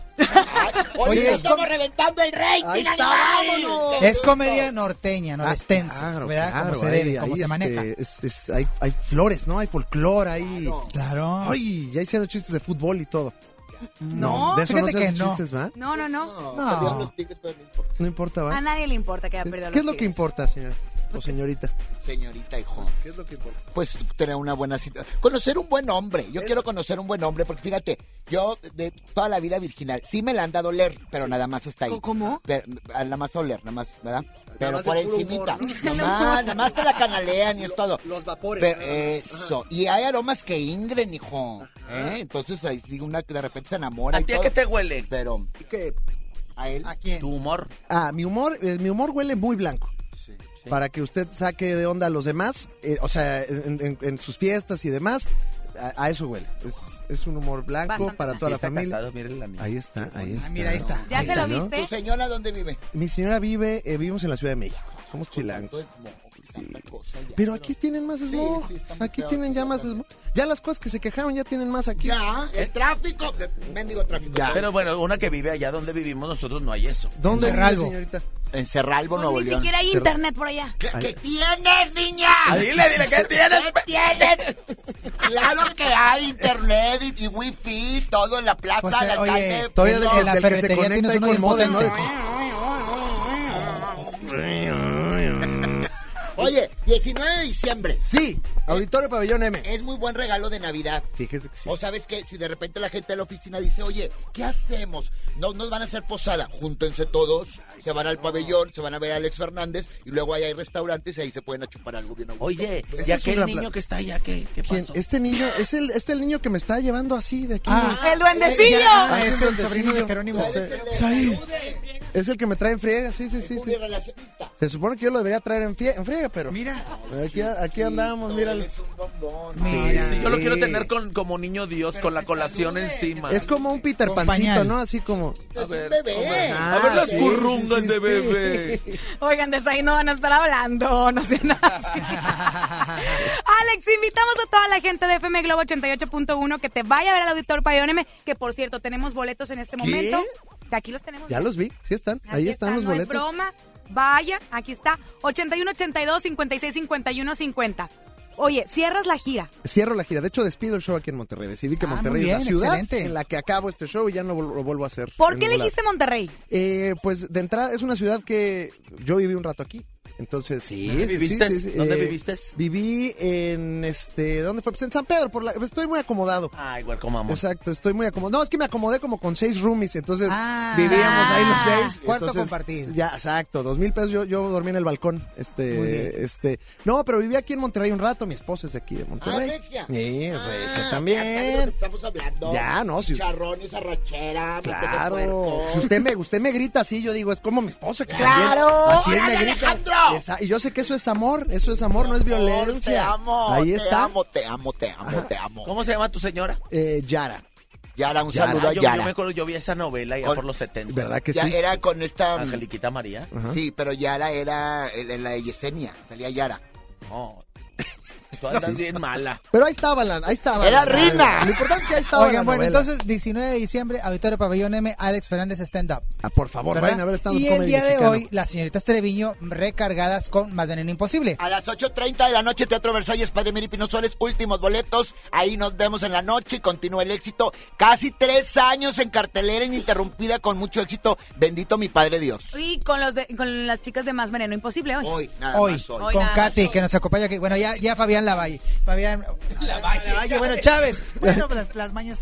Oye, 0.99 1.11
Oye, 1.11 1.29
es 1.29 1.37
estamos 1.37 1.59
como- 1.59 1.69
reventando 1.69 2.23
el 2.23 2.33
rating, 2.33 2.65
Ahí 2.67 2.81
está, 2.87 3.09
vámonos. 3.09 4.03
Es 4.03 4.21
comedia 4.23 4.73
norteña, 4.73 5.37
norestense, 5.37 5.99
Ah, 6.03 6.11
claro, 6.11 6.27
¿verdad? 6.27 6.51
claro, 6.51 6.69
como 6.75 6.81
se 6.81 6.87
ahí- 6.87 6.93
debe, 7.05 7.21
como 7.21 7.27
ahí, 7.35 7.39
se 7.39 7.45
este, 7.45 7.49
maneja. 7.49 7.83
es- 7.99 8.25
es- 8.25 8.51
hay, 8.51 8.69
hay 8.81 8.91
flores, 9.09 9.47
¿no? 9.47 9.59
Hay 9.59 9.67
folclore, 9.67 10.31
hay... 10.31 10.71
Claro. 10.93 11.45
Ay, 11.49 11.91
ya 11.93 12.03
hicieron 12.03 12.29
chistes 12.29 12.53
de 12.53 12.61
fútbol 12.61 13.01
y 13.01 13.07
todo. 13.07 13.33
No, 14.01 14.55
de 14.57 14.62
eso 14.64 14.74
no 14.74 14.87
fíjate 14.87 14.93
se 14.93 15.12
que 15.12 15.18
no. 15.18 15.28
chistes, 15.28 15.55
¿va? 15.55 15.70
No, 15.74 15.97
no, 15.97 16.09
no. 16.09 16.26
No. 16.57 16.99
Los 17.01 17.14
tigres, 17.16 17.39
pero 17.41 17.55
no 17.57 17.62
importa. 17.64 17.95
No 17.99 18.07
importa, 18.07 18.41
A 18.41 18.45
¿va? 18.45 18.61
nadie 18.61 18.87
le 18.87 18.95
importa 18.95 19.31
que 19.31 19.39
haya 19.39 19.51
perdido 19.51 19.70
¿Qué 19.70 19.76
los 19.76 19.81
es 19.81 19.85
lo 19.87 19.93
que 19.93 19.99
Tigres. 19.99 20.11
importa, 20.16 20.47
señora? 20.49 20.74
O 21.12 21.20
señorita. 21.20 21.68
Señorita, 22.05 22.59
hijo. 22.61 22.87
¿Qué 23.03 23.09
es 23.09 23.16
lo 23.16 23.24
que 23.24 23.35
importa? 23.35 23.59
Pues 23.74 23.99
tener 24.16 24.37
una 24.37 24.53
buena 24.55 24.78
cita. 24.78 25.05
Conocer 25.20 25.59
un 25.59 25.68
buen 25.68 25.91
hombre. 25.91 26.31
Yo 26.31 26.45
quiero 26.45 26.62
conocer 26.62 27.01
un 27.01 27.07
buen 27.09 27.22
hombre 27.24 27.45
porque 27.45 27.62
fíjate, 27.62 27.99
yo 28.31 28.57
de 28.74 28.91
toda 29.14 29.28
la 29.28 29.41
vida 29.41 29.59
virginal, 29.59 30.01
sí 30.09 30.22
me 30.22 30.33
la 30.33 30.45
han 30.45 30.53
dado 30.53 30.68
a 30.68 30.70
oler, 30.70 30.97
pero 31.11 31.28
nada 31.28 31.47
más 31.47 31.66
hasta 31.66 31.87
ahí. 31.87 31.99
¿Cómo? 32.01 32.41
Pero, 32.45 32.62
nada 32.89 33.16
más 33.16 33.35
oler, 33.37 33.59
nada 33.61 33.72
más, 33.72 33.89
¿verdad? 34.03 34.24
Pero 34.59 34.83
por 34.83 34.97
encimita. 34.97 35.57
humor, 35.57 35.68
¿no? 35.85 35.95
Nada 35.95 36.20
más, 36.20 36.45
nada 36.45 36.55
más 36.55 36.74
te 36.74 36.83
la 36.85 36.93
canalean 36.95 37.59
y 37.59 37.64
es 37.64 37.74
todo. 37.74 37.99
Los 38.05 38.24
vapores. 38.24 38.62
Pero 38.62 38.81
eso. 38.83 39.64
Y 39.70 39.87
hay 39.87 40.05
aromas 40.05 40.43
que 40.45 40.59
ingren, 40.59 41.12
hijo. 41.14 41.66
¿eh? 41.91 42.18
Entonces 42.20 42.62
ahí 42.64 42.83
sí, 42.87 43.01
una 43.01 43.22
que 43.22 43.33
de 43.35 43.43
repente 43.43 43.70
se 43.70 43.76
enamora. 43.76 44.18
¿A 44.18 44.22
ti 44.22 44.33
a 44.35 44.41
qué 44.41 44.51
te 44.51 44.66
huele? 44.66 45.05
Pero 45.09 45.47
¿Qué? 45.70 45.95
a 46.57 46.68
él. 46.68 46.83
¿A 46.87 46.95
quién? 46.97 47.20
Tu 47.20 47.28
humor. 47.35 47.68
Ah, 47.89 48.12
mi 48.12 48.24
humor, 48.26 48.59
eh, 48.61 48.76
mi 48.78 48.91
humor 48.91 49.11
huele 49.12 49.35
muy 49.37 49.57
blanco. 49.57 49.89
Para 50.68 50.91
que 50.91 51.01
usted 51.01 51.28
saque 51.31 51.74
de 51.74 51.87
onda 51.87 52.09
a 52.09 52.11
los 52.11 52.26
demás, 52.26 52.68
eh, 52.83 52.99
o 53.01 53.09
sea, 53.09 53.43
en, 53.43 53.78
en- 53.81 53.99
en 54.03 54.18
sus 54.18 54.37
fiestas 54.37 54.85
y 54.85 54.91
demás, 54.91 55.26
a, 55.81 56.05
a 56.05 56.11
eso 56.11 56.28
huele. 56.28 56.47
Es, 56.66 56.74
es 57.20 57.26
un 57.26 57.37
humor 57.39 57.64
blanco 57.64 57.89
Bastante. 57.89 58.16
para 58.16 58.35
toda 58.35 58.49
Sí, 58.49 58.51
la 58.51 58.57
está 58.57 58.66
familia. 58.68 58.97
casado, 58.97 59.12
la. 59.12 59.62
Ahí 59.64 59.76
está, 59.76 60.11
ahí 60.14 60.33
está. 60.35 60.49
mira, 60.51 60.70
ahí 60.70 60.76
está. 60.76 61.05
¿Ya 61.09 61.18
Ahí 61.18 61.26
se 61.26 61.33
está, 61.33 61.47
lo 61.47 61.57
¿no? 61.57 61.62
viste? 61.68 61.81
¿Tu 61.83 61.87
señora 61.89 62.28
dónde 62.28 62.53
vive? 62.53 62.78
Mi 62.93 63.09
señora 63.09 63.39
vive, 63.39 63.83
eh, 63.85 63.97
vivimos 63.97 64.22
en 64.24 64.31
la 64.31 64.37
Ciudad 64.37 64.53
de 64.53 64.57
México. 64.57 64.81
Somos 65.11 65.31
chilangos. 65.31 65.85
Pero 67.37 67.55
aquí 67.55 67.74
tienen 67.74 68.07
más 68.07 68.20
smog. 68.20 68.66
sí, 68.68 68.76
aquí 68.99 69.22
tienen 69.28 69.55
ya 69.55 69.61
ya, 69.62 69.64
más 69.64 69.81
smog. 69.83 70.07
Ya 70.35 70.47
las 70.47 70.61
cosas 70.61 70.78
que 70.78 70.89
se 70.89 71.01
quejaban 71.01 71.35
ya 71.35 71.45
tienen 71.45 71.68
más 71.68 71.89
aquí. 71.89 72.09
Ya, 72.09 72.49
el 72.55 72.70
tráfico. 72.70 73.33
Mendigo 73.74 74.05
tráfico. 74.07 74.33
Pero 74.53 74.72
bueno, 74.72 75.01
una 75.01 75.18
que 75.18 75.31
vive 75.31 75.51
allá 75.51 75.70
donde 75.70 75.93
vivimos 75.93 76.28
nosotros 76.28 76.62
no 76.62 76.72
hay 76.72 76.87
eso. 76.87 77.09
¿Dónde 77.20 77.49
En 77.49 77.55
vive, 77.55 77.64
Cerralbo. 77.66 77.85
señorita? 77.87 78.22
En 78.53 78.66
Cerralbo, 78.66 79.14
Pues 79.16 79.22
Nuevo 79.22 79.39
ni 79.41 79.47
León. 79.47 79.61
siquiera 79.61 79.78
hay 79.78 79.91
internet 79.93 80.35
por 80.35 80.47
allá. 80.49 80.74
¿Qué, 80.78 80.89
qué 81.01 81.12
tienes, 81.14 81.95
niña? 81.95 82.28
Ah, 82.49 82.57
dile, 82.57 82.72
dile, 82.72 83.07
¿qué 83.09 83.24
tienes? 83.24 83.61
¿Qué 83.72 83.83
tienes? 83.87 84.57
Claro 85.31 85.74
que 85.74 85.85
hay 85.85 86.28
internet 86.31 87.03
y, 87.03 87.24
y 87.24 87.28
wifi, 87.28 88.07
todo 88.11 88.39
en 88.39 88.45
la 88.47 88.57
plaza, 88.57 88.89
eh, 89.07 89.11
alcalde. 89.11 89.31
oye, 89.31 89.68
Todavía 89.74 89.97
en 89.97 90.16
del, 90.16 90.24
la 90.24 90.33
del 90.35 90.43
ferretería 90.43 90.89
tienes 90.91 91.16
uno 91.16 91.26
bien 91.26 91.41
modem, 91.41 91.72
¿no? 91.72 91.81
De-. 91.81 91.91
Oye, 96.37 96.70
19 96.91 97.38
de 97.38 97.43
diciembre. 97.45 97.99
Sí, 98.01 98.41
Auditorio 98.66 99.09
Pabellón 99.09 99.43
M. 99.43 99.62
Es 99.64 99.82
muy 99.82 99.97
buen 99.97 100.14
regalo 100.14 100.51
de 100.51 100.61
Navidad. 100.61 101.03
Fíjese 101.14 101.49
que 101.49 101.55
sí. 101.57 101.68
O 101.68 101.76
sabes 101.76 102.07
que 102.07 102.22
si 102.24 102.36
de 102.36 102.49
repente 102.49 102.80
la 102.80 102.91
gente 102.91 103.12
de 103.12 103.16
la 103.16 103.22
oficina 103.22 103.61
dice, 103.61 103.82
oye, 103.82 104.11
¿qué 104.32 104.45
hacemos? 104.45 105.12
No 105.36 105.53
nos 105.53 105.70
van 105.70 105.82
a 105.82 105.84
hacer 105.86 106.03
posada. 106.03 106.49
Júntense 106.53 107.07
todos, 107.07 107.61
se 107.82 107.93
van 107.93 108.07
al 108.07 108.18
pabellón, 108.18 108.72
se 108.74 108.80
van 108.80 108.95
a 108.95 108.99
ver 108.99 109.12
a 109.12 109.16
Alex 109.16 109.36
Fernández 109.36 109.86
y 110.05 110.11
luego 110.11 110.34
ahí 110.34 110.43
hay 110.45 110.53
restaurantes 110.53 111.16
y 111.18 111.20
ahí 111.22 111.30
se 111.30 111.43
pueden 111.43 111.62
a 111.62 111.66
chupar 111.68 111.97
algo 111.97 112.14
bien 112.14 112.30
a 112.30 112.32
gusto. 112.34 112.45
Oye, 112.45 112.84
¿y 112.99 113.01
es 113.03 113.11
aquel 113.11 113.45
niño 113.47 113.61
plan. 113.61 113.72
que 113.72 113.78
está 113.78 113.97
allá 113.97 114.18
qué, 114.18 114.47
qué 114.55 114.62
¿Quién? 114.62 114.80
pasó? 114.82 114.95
Este 114.95 115.20
niño, 115.20 115.47
es 115.59 115.74
el, 115.74 115.91
este 115.91 116.12
el 116.12 116.20
niño 116.20 116.41
que 116.41 116.51
me 116.51 116.59
está 116.59 116.80
llevando 116.80 117.14
así 117.14 117.47
de 117.47 117.57
aquí. 117.57 117.70
Ah, 117.72 118.11
¡El 118.12 118.18
duendecillo! 118.18 118.78
Ah, 118.82 119.22
es 119.24 119.41
el 119.43 119.57
sobrino 119.59 119.93
de. 119.93 120.07
Jerónimo. 120.07 120.43
Ese- 120.43 120.80
sí. 120.93 121.38
Es 122.12 122.26
el 122.28 122.36
que 122.36 122.47
me 122.47 122.57
trae 122.57 122.72
en 122.72 122.80
friega, 122.80 123.12
sí, 123.12 123.28
sí, 123.28 123.41
sí. 123.41 123.57
sí. 123.64 123.72
Se 124.59 124.68
supone 124.68 124.97
que 124.97 125.05
yo 125.05 125.11
lo 125.12 125.18
debería 125.18 125.38
traer 125.38 125.62
en, 125.62 125.76
fie- 125.76 125.95
en 125.97 126.05
friega, 126.05 126.28
pero 126.28 126.51
Mira. 126.51 126.80
Aquí, 127.24 127.43
aquí 127.43 127.83
andamos, 127.83 128.35
míralo. 128.35 128.62
Es 128.62 128.78
un 128.78 128.97
bombón. 128.97 129.57
Mira. 129.62 130.09
Sí, 130.11 130.20
yo 130.22 130.28
lo 130.31 130.39
quiero 130.39 130.59
tener 130.59 130.87
con, 130.87 131.12
como 131.12 131.39
niño 131.39 131.66
Dios, 131.66 131.99
con 131.99 132.14
la 132.14 132.22
colación 132.22 132.78
encima. 132.78 133.31
Es 133.33 133.47
como 133.47 133.72
un 133.72 133.81
Peter 133.81 134.11
Pancito. 134.14 134.64
¿no? 134.64 134.78
Así 134.78 135.01
como... 135.01 135.35
Es 135.55 135.62
un 135.62 135.68
bebé. 135.70 136.53
Ah, 136.53 136.76
a 136.76 136.78
ver 136.83 136.95
las 136.95 137.11
sí, 137.11 137.18
currungas 137.18 137.81
sí, 137.81 137.87
sí, 137.87 137.93
de 137.93 137.99
bebé. 137.99 138.81
Oigan, 139.20 139.51
de 139.51 139.61
ahí 139.66 139.83
no 139.83 139.95
van 139.95 140.09
a 140.09 140.12
estar 140.12 140.33
hablando, 140.33 141.12
no 141.12 141.24
sean 141.24 141.53
así. 141.53 142.01
Alex, 143.61 143.87
invitamos 143.95 144.35
a 144.45 144.51
toda 144.51 144.68
la 144.68 144.81
gente 144.81 145.07
de 145.07 145.14
FM 145.16 145.43
Globo 145.43 145.62
88.1 145.62 146.61
que 146.61 146.68
te 146.68 146.83
vaya 146.83 147.11
a 147.11 147.14
ver 147.14 147.22
al 147.22 147.28
Auditor 147.31 147.62
M, 147.66 148.07
que 148.24 148.35
por 148.35 148.53
cierto, 148.55 148.81
tenemos 148.81 149.14
boletos 149.14 149.51
en 149.51 149.59
este 149.59 149.76
momento. 149.76 150.22
Aquí 150.70 150.93
los 150.93 151.03
tenemos. 151.03 151.28
Ya 151.28 151.41
los 151.41 151.57
vi, 151.57 151.72
sí 151.83 151.95
están, 151.95 152.20
ahí 152.28 152.49
están 152.49 152.74
los 152.74 152.85
no 152.85 152.91
boletos. 152.91 153.14
es 153.14 153.20
broma. 153.20 153.53
Vaya, 153.91 154.41
aquí 154.51 154.72
está. 154.72 154.99
81 155.22 155.70
82 155.70 156.22
56 156.22 156.74
51 156.74 157.34
50. 157.34 157.88
Oye, 158.36 158.64
cierras 158.68 159.07
la 159.07 159.18
gira. 159.18 159.51
Cierro 159.68 159.95
la 159.95 160.03
gira, 160.05 160.22
de 160.22 160.28
hecho 160.28 160.43
despido 160.45 160.74
el 160.76 160.80
show 160.82 160.97
aquí 160.97 161.11
en 161.11 161.16
Monterrey. 161.16 161.47
Decidí 161.47 161.76
que 161.76 161.84
Ah, 161.84 161.91
Monterrey 161.91 162.22
es 162.30 162.38
la 162.38 162.41
ciudad 162.41 162.78
excelente. 162.78 163.05
en 163.05 163.12
la 163.12 163.24
que 163.24 163.36
acabo 163.36 163.68
este 163.68 163.86
show 163.86 164.09
y 164.09 164.12
ya 164.14 164.22
no 164.22 164.34
lo 164.34 164.62
vuelvo 164.64 164.84
a 164.84 164.86
hacer. 164.86 165.12
¿Por 165.18 165.38
qué 165.38 165.47
elegiste 165.47 165.82
Monterrey? 165.82 166.30
Eh, 166.49 166.95
pues 167.03 167.30
de 167.30 167.41
entrada 167.41 167.74
es 167.74 167.82
una 167.82 167.97
ciudad 167.97 168.22
que 168.24 168.70
yo 169.05 169.16
viví 169.16 169.34
un 169.34 169.45
rato 169.45 169.62
aquí. 169.62 169.84
Entonces, 170.21 170.62
sí. 170.62 170.87
¿Dónde 170.87 171.09
sí, 171.09 171.16
viviste? 171.16 171.49
sí, 171.51 171.61
sí, 171.61 171.71
sí, 171.71 171.77
¿Dónde 171.77 171.95
eh, 171.99 172.05
viviste? 172.05 172.35
Viví 172.57 173.14
en 173.18 173.85
este, 173.85 174.43
¿dónde 174.43 174.61
fue? 174.62 174.71
Pues 174.73 174.83
en 174.83 174.93
San 174.93 175.07
Pedro, 175.07 175.31
por 175.31 175.43
la, 175.43 175.53
estoy 175.53 175.87
muy 175.87 175.99
acomodado. 175.99 176.51
Ay, 176.57 176.83
güey, 176.83 176.99
como 176.99 177.18
amor. 177.18 177.33
Exacto, 177.33 177.71
estoy 177.71 177.95
muy 177.95 178.05
acomodado. 178.07 178.39
No, 178.39 178.43
es 178.45 178.51
que 178.51 178.59
me 178.59 178.66
acomodé 178.66 179.01
como 179.01 179.18
con 179.18 179.35
seis 179.35 179.61
roomies, 179.61 179.97
entonces 179.97 180.29
Ah. 180.31 180.75
vivíamos 180.77 181.27
ahí 181.31 181.45
los 181.47 181.62
seis. 181.62 182.01
Cuarto 182.05 182.27
entonces, 182.27 182.43
compartido. 182.43 182.93
Ya, 182.95 183.09
exacto, 183.14 183.62
dos 183.62 183.79
mil 183.79 183.93
pesos 183.93 184.11
yo, 184.11 184.25
yo 184.25 184.49
dormí 184.51 184.71
en 184.71 184.77
el 184.77 184.85
balcón. 184.85 185.14
Muy 185.16 185.23
bien. 185.25 185.35
Este, 185.39 186.25
este, 186.25 186.61
no, 186.85 187.03
pero 187.05 187.18
viví 187.18 187.35
aquí 187.37 187.55
en 187.55 187.61
Monterrey 187.61 187.91
un 187.91 187.99
rato, 187.99 188.27
mi 188.27 188.35
esposa 188.35 188.66
es 188.66 188.75
de 188.75 188.79
aquí 188.81 188.95
de 188.97 189.07
Monterrey. 189.07 189.49
Ah, 189.51 189.59
regia. 189.59 189.87
Sí, 189.87 190.31
regia 190.31 190.75
Ah, 190.77 190.83
lo 190.85 190.91
también. 190.91 191.68
Estamos 191.71 192.05
hablando. 192.05 192.53
Ya, 192.53 192.85
no, 192.85 193.03
si- 193.03 193.14
Chicharrón, 193.14 193.61
esa 193.62 193.81
rachera, 193.81 194.57
mate 194.57 194.68
de 194.68 194.77
Claro, 194.79 195.62
si 195.73 195.79
usted 195.79 196.01
me, 196.01 196.14
usted 196.16 196.41
me 196.41 196.53
grita 196.53 196.81
así, 196.81 197.03
yo 197.03 197.12
digo, 197.14 197.33
es 197.33 197.41
como 197.41 197.62
mi 197.62 197.68
esposa 197.68 198.05
que 198.05 198.14
Claro. 198.14 198.66
también, 198.66 198.99
así 198.99 199.11
él 199.12 199.16
me 199.16 199.23
¡Órale, 199.23 199.51
grita. 199.53 199.71
Alejandro! 199.71 199.93
Esa- 200.17 200.43
y 200.43 200.47
yo 200.49 200.59
sé 200.61 200.73
que 200.73 200.81
eso 200.83 200.95
es 200.95 201.07
amor, 201.09 201.47
eso 201.51 201.73
es 201.73 201.83
amor, 201.83 202.09
no 202.09 202.17
es 202.17 202.25
violencia. 202.25 202.93
Te 202.93 202.99
amo, 202.99 203.51
Ahí 203.51 203.71
te 203.71 203.77
está. 203.77 204.05
amo, 204.05 204.25
te 204.25 204.45
amo, 204.47 204.73
te 204.73 204.91
amo, 204.91 205.23
te 205.25 205.37
amo. 205.37 205.65
¿Cómo 205.65 205.85
se 205.85 205.93
llama 205.93 206.09
tu 206.11 206.21
señora? 206.21 206.59
Eh, 206.71 207.03
Yara. 207.07 207.43
Yara, 207.97 208.23
un 208.25 208.31
Yara. 208.33 208.53
saludo 208.53 208.69
a 208.69 208.73
yo, 208.73 208.83
Yara. 208.83 208.97
yo 208.97 209.03
me 209.05 209.11
acuerdo, 209.11 209.31
yo 209.33 209.45
vi 209.45 209.55
esa 209.55 209.75
novela 209.75 210.19
ya 210.19 210.27
Con- 210.27 210.37
por 210.37 210.45
los 210.45 210.57
70. 210.57 210.95
¿Verdad 210.95 211.21
que 211.23 211.33
Ya 211.35 211.45
sí? 211.45 211.55
era 211.55 211.77
con 211.79 212.01
esta... 212.03 212.35
Angeliquita 212.41 212.91
María. 212.91 213.29
Sí, 213.53 213.73
pero 213.77 213.93
Yara 213.93 214.31
era 214.31 214.89
la 215.19 215.31
de 215.31 215.43
Yesenia, 215.43 215.93
salía 216.09 216.31
Yara. 216.31 216.61
No. 217.11 217.39
Tú 218.41 218.49
andas 218.49 218.74
bien 218.76 219.01
mala. 219.01 219.41
Pero 219.53 219.66
ahí 219.66 219.72
estaba 219.72 220.05
la, 220.05 220.20
ahí 220.24 220.34
estaba. 220.34 220.66
Era 220.66 220.84
la- 220.84 220.93
Rina. 220.93 221.45
Lo 221.45 221.51
importante 221.51 221.82
es 221.84 221.88
que 221.88 221.95
ahí 221.97 222.03
estaba 222.03 222.22
Oigan, 222.26 222.36
la 222.36 222.43
bueno, 222.43 222.62
novela. 222.64 222.78
entonces 222.80 223.07
19 223.07 223.49
de 223.51 223.57
diciembre, 223.59 224.01
Auditorio 224.03 224.38
Pabellón 224.38 224.74
M, 224.74 224.95
Alex 224.99 225.28
Fernández 225.28 225.61
Stand 225.61 225.93
Up. 225.93 226.03
Ah, 226.22 226.30
por 226.30 226.49
favor, 226.49 226.74
¿verdad? 226.74 226.88
vayan 226.91 227.01
a 227.01 227.05
ver 227.05 227.14
stand 227.16 227.38
Y 227.38 227.49
el 227.49 227.66
día 227.66 227.84
de 227.84 227.99
hoy, 227.99 228.28
las 228.30 228.51
señoritas 228.51 228.84
Treviño 228.84 229.34
recargadas 229.41 230.28
con 230.28 230.55
Más 230.55 230.68
Veneno 230.68 230.91
Imposible. 230.91 231.36
A 231.38 231.49
las 231.51 231.66
8.30 231.66 232.26
de 232.26 232.32
la 232.32 232.43
noche, 232.43 232.66
Teatro 232.66 232.93
Versalles, 232.93 233.30
Padre 233.30 233.53
Miri 233.53 233.68
Pinosoles, 233.68 234.16
últimos 234.18 234.61
boletos. 234.61 235.14
Ahí 235.32 235.57
nos 235.57 235.76
vemos 235.76 236.03
en 236.03 236.12
la 236.12 236.22
noche 236.22 236.57
y 236.57 236.61
continúa 236.61 237.03
el 237.03 237.11
éxito. 237.11 237.53
Casi 237.76 238.11
tres 238.11 238.57
años 238.57 238.99
en 238.99 239.11
cartelera 239.11 239.64
ininterrumpida 239.64 240.38
con 240.38 240.59
mucho 240.59 240.80
éxito. 240.80 241.18
Bendito 241.36 241.78
mi 241.78 241.88
Padre 241.88 242.18
Dios. 242.20 242.45
Y 242.57 242.78
con, 242.80 243.01
los 243.01 243.14
de- 243.14 243.26
con 243.36 243.66
las 243.66 243.80
chicas 243.80 244.05
de 244.05 244.12
Más 244.12 244.30
Veneno 244.30 244.55
Imposible 244.55 244.97
hoy. 244.97 245.05
Hoy, 245.07 245.30
nada 245.41 245.59
Hoy, 245.61 245.72
más 245.72 245.91
hoy. 245.91 246.03
Hoy 246.03 246.14
con 246.14 246.22
nada 246.22 246.34
Katy, 246.34 246.61
más 246.62 246.68
hoy. 246.68 246.72
que 246.72 246.80
nos 246.80 246.95
acompaña 246.95 247.26
aquí. 247.26 247.38
Bueno, 247.38 247.57
ya, 247.57 247.76
ya 247.76 247.97
Fabián 247.97 248.24
Lavalle. 248.31 248.61
Fabián 248.85 249.26
Lavalle. 249.61 250.39
bueno, 250.39 250.57
Chávez. 250.57 251.03
Bueno, 251.20 251.47
pues 251.49 251.66
las, 251.66 251.76
las 251.76 251.93
mañas 251.93 252.20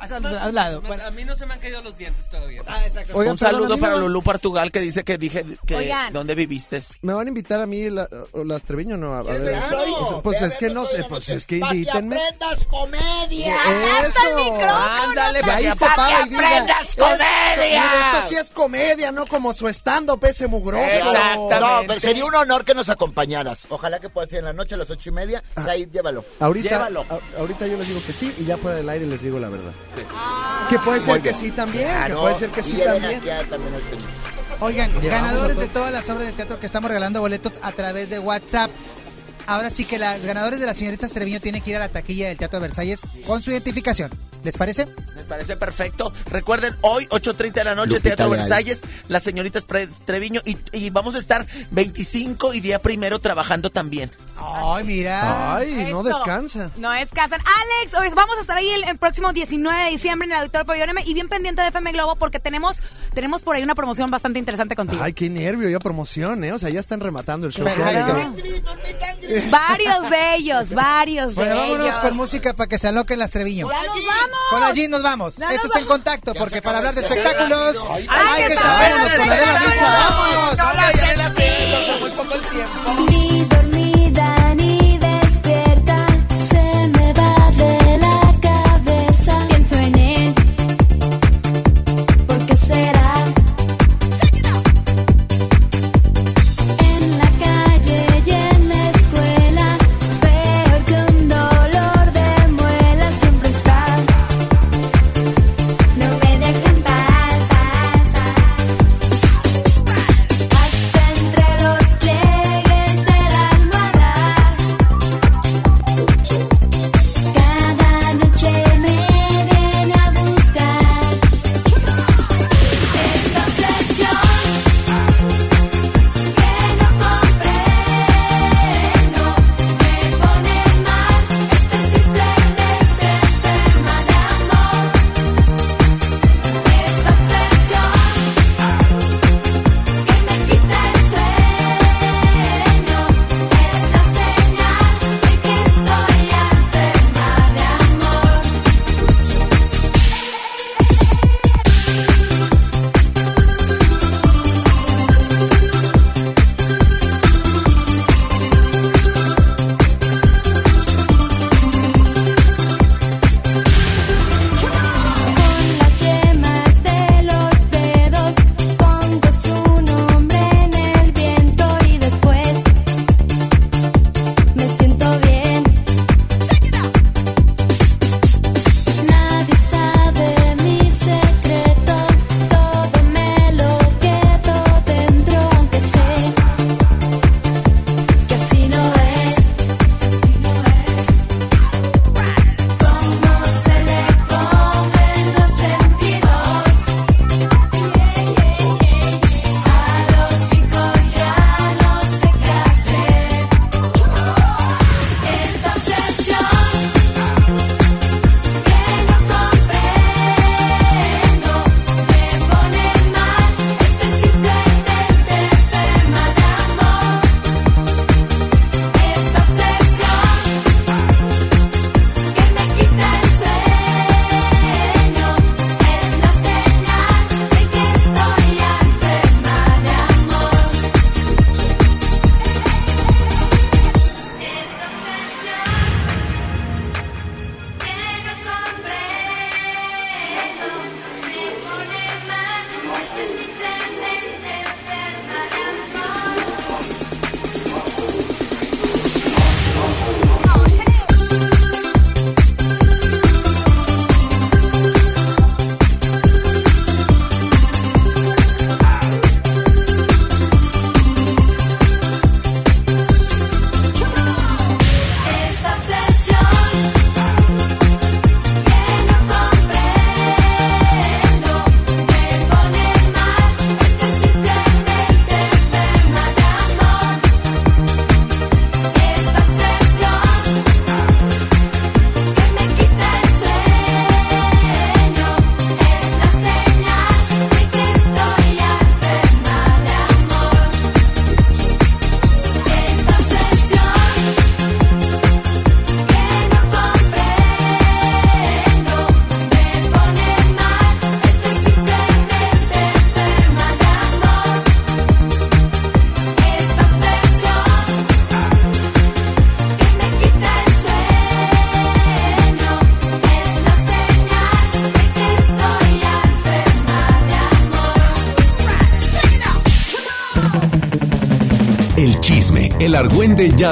hasta 0.00 0.20
los- 0.20 0.32
al 0.32 0.54
lado. 0.54 0.80
Bueno, 0.82 1.04
A 1.04 1.10
mí 1.10 1.24
no 1.24 1.36
se 1.36 1.46
me 1.46 1.54
han 1.54 1.60
caído 1.60 1.80
los 1.82 1.96
dientes 1.96 2.28
todavía. 2.28 2.62
ah, 2.66 2.84
exacto. 2.86 3.16
Oigan, 3.16 3.32
Un 3.32 3.38
saludo 3.38 3.78
para 3.78 3.96
Lulú 3.96 4.22
Portugal 4.22 4.70
que 4.72 4.80
dice 4.80 5.04
que 5.04 5.18
dije 5.18 5.44
que 5.66 5.76
Oigan. 5.76 6.12
dónde 6.12 6.34
viviste. 6.34 6.82
¿Me 7.02 7.12
van 7.12 7.26
a 7.26 7.28
invitar 7.28 7.60
a 7.60 7.66
mí 7.66 7.88
la- 7.90 8.08
las 8.44 8.62
Treviño 8.62 8.96
no? 8.96 9.14
A, 9.14 9.18
a 9.20 9.22
ver, 9.22 9.58
Claro, 9.68 10.20
pues 10.22 10.42
es 10.42 10.54
que 10.56 10.70
no 10.70 10.84
sé, 10.86 10.98
la 10.98 11.08
pues 11.08 11.28
es 11.28 11.46
que 11.46 11.58
invítenme. 11.58 12.16
aprendas 12.16 12.66
comedia. 12.66 13.54
Eso. 14.06 14.58
Ándale, 15.04 15.40
para 15.40 15.56
ahí 15.56 15.64
que 15.70 15.76
se 15.76 15.84
aprendas 15.84 15.96
para 15.96 16.26
y 16.26 16.28
diga, 16.30 16.48
aprendas 16.48 16.88
"Esto- 16.88 17.04
comedia". 17.04 17.84
Esto 18.14 18.28
sí 18.28 18.34
es 18.36 18.50
comedia, 18.50 19.12
no 19.12 19.26
como 19.26 19.52
su 19.52 19.68
stand-up 19.68 20.24
ese 20.24 20.48
mugroso. 20.48 20.82
Exactamente. 20.84 21.60
No, 21.60 21.82
pero 21.86 22.00
sería 22.00 22.24
un 22.24 22.34
honor 22.34 22.64
que 22.64 22.74
nos 22.74 22.88
acompañaras. 22.88 23.66
Ojalá 23.68 24.00
que 24.00 24.08
pueda 24.08 24.26
ser 24.26 24.40
en 24.40 24.46
la 24.46 24.52
noche 24.52 24.74
a 24.74 24.78
las 24.78 24.90
ocho 24.90 25.10
y 25.10 25.12
media. 25.12 25.42
Ah. 25.56 25.66
Ahí 25.68 25.86
llévalo. 25.92 26.24
Ahorita, 26.40 26.68
Llévalo. 26.68 27.04
a- 27.08 27.38
ahorita 27.40 27.66
yo 27.68 27.76
les 27.78 27.86
digo 27.86 28.00
que 28.04 28.12
sí 28.12 28.34
y 28.38 28.44
ya 28.44 28.56
fuera 28.56 28.76
del 28.78 28.88
aire 28.88 29.06
les 29.06 29.22
digo 29.22 29.38
la 29.38 29.48
verdad. 29.48 29.70
Que 30.68 30.78
puede 30.80 31.00
ser 31.00 31.20
que 31.20 31.32
sí 31.32 31.50
también, 31.52 31.86
Claro, 31.86 32.14
que 32.16 32.20
puede 32.22 32.34
ser 32.36 32.50
que 32.50 32.62
sí 32.62 32.72
también. 32.84 33.20
Oigan, 34.60 34.90
Llevamos 35.00 35.10
ganadores 35.10 35.56
de 35.58 35.66
todas 35.68 35.92
las 35.92 36.08
obras 36.10 36.26
de 36.26 36.32
teatro 36.32 36.58
que 36.58 36.66
estamos 36.66 36.88
regalando 36.88 37.20
boletos 37.20 37.54
a 37.62 37.72
través 37.72 38.08
de 38.10 38.18
WhatsApp. 38.18 38.70
Ahora 39.46 39.68
sí 39.70 39.84
que 39.84 39.98
las 39.98 40.24
ganadores 40.24 40.58
de 40.58 40.66
las 40.66 40.76
señoritas 40.76 41.12
Treviño 41.12 41.38
tienen 41.40 41.60
que 41.62 41.70
ir 41.70 41.76
a 41.76 41.80
la 41.80 41.88
taquilla 41.88 42.28
del 42.28 42.38
Teatro 42.38 42.60
Versalles 42.60 43.00
con 43.26 43.42
su 43.42 43.50
identificación. 43.50 44.10
¿Les 44.44 44.56
parece? 44.56 44.86
Me 45.16 45.22
parece 45.24 45.56
perfecto. 45.56 46.12
Recuerden, 46.30 46.76
hoy 46.82 47.06
8.30 47.06 47.52
de 47.52 47.64
la 47.64 47.74
noche, 47.74 47.92
Lupita 47.96 48.16
Teatro 48.16 48.26
Leal. 48.34 48.40
Versalles, 48.48 48.80
las 49.08 49.22
señoritas 49.22 49.66
Treviño 50.04 50.40
y, 50.44 50.56
y 50.72 50.90
vamos 50.90 51.14
a 51.14 51.18
estar 51.18 51.46
25 51.70 52.52
y 52.54 52.60
día 52.60 52.78
primero 52.80 53.18
trabajando 53.18 53.70
también. 53.70 54.10
Ay, 54.36 54.84
mira. 54.84 55.56
Ay, 55.56 55.86
no 55.90 56.02
descansa. 56.02 56.70
No 56.76 56.90
descansan. 56.90 57.40
Alex, 57.40 57.94
hoy 57.94 58.08
vamos 58.14 58.36
a 58.36 58.40
estar 58.42 58.56
ahí 58.58 58.68
el, 58.70 58.84
el 58.84 58.98
próximo 58.98 59.32
19 59.32 59.84
de 59.84 59.90
diciembre 59.90 60.26
en 60.26 60.32
el 60.32 60.38
Auditorio 60.40 60.66
Pabellón 60.66 60.90
M 60.90 61.02
y 61.06 61.14
bien 61.14 61.28
pendiente 61.28 61.62
de 61.62 61.68
FM 61.68 61.92
Globo 61.92 62.16
porque 62.16 62.38
tenemos, 62.40 62.82
tenemos 63.14 63.42
por 63.42 63.56
ahí 63.56 63.62
una 63.62 63.74
promoción 63.74 64.10
bastante 64.10 64.38
interesante 64.38 64.76
contigo. 64.76 65.02
Ay, 65.02 65.14
qué 65.14 65.30
nervio, 65.30 65.68
ya 65.70 65.78
promoción, 65.78 66.44
¿eh? 66.44 66.52
O 66.52 66.58
sea, 66.58 66.68
ya 66.68 66.80
están 66.80 67.00
rematando 67.00 67.46
el 67.46 67.52
show. 67.54 67.64
Claro. 67.74 68.34
Varios 69.50 70.10
de 70.10 70.34
ellos, 70.36 70.70
varios 70.70 71.34
Bueno, 71.34 71.54
de 71.54 71.60
vámonos 71.60 71.86
ellos. 71.86 71.98
con 72.00 72.16
música 72.16 72.52
para 72.54 72.68
que 72.68 72.78
se 72.78 72.88
aloquen 72.88 73.18
las 73.18 73.30
Treviño. 73.30 73.68
¡Ya 73.70 73.86
nos 73.86 74.04
vamos! 74.06 74.33
Con 74.50 74.62
allí 74.62 74.88
nos 74.88 75.02
vamos. 75.02 75.36
Ya 75.36 75.50
Esto 75.52 75.66
nos 75.68 75.76
es 75.76 75.82
en 75.82 75.86
vamos. 75.86 75.98
contacto, 75.98 76.34
porque 76.34 76.62
para 76.62 76.78
hablar 76.78 76.94
de 76.94 77.00
este 77.02 77.14
espectáculos 77.14 77.82
rápido. 77.82 78.10
hay 78.10 78.44
que 78.46 78.54
sabernos 78.56 79.12
con 79.14 79.30
Adela 79.30 79.60
Micha. 79.60 79.92
¡Vámonos! 79.92 80.58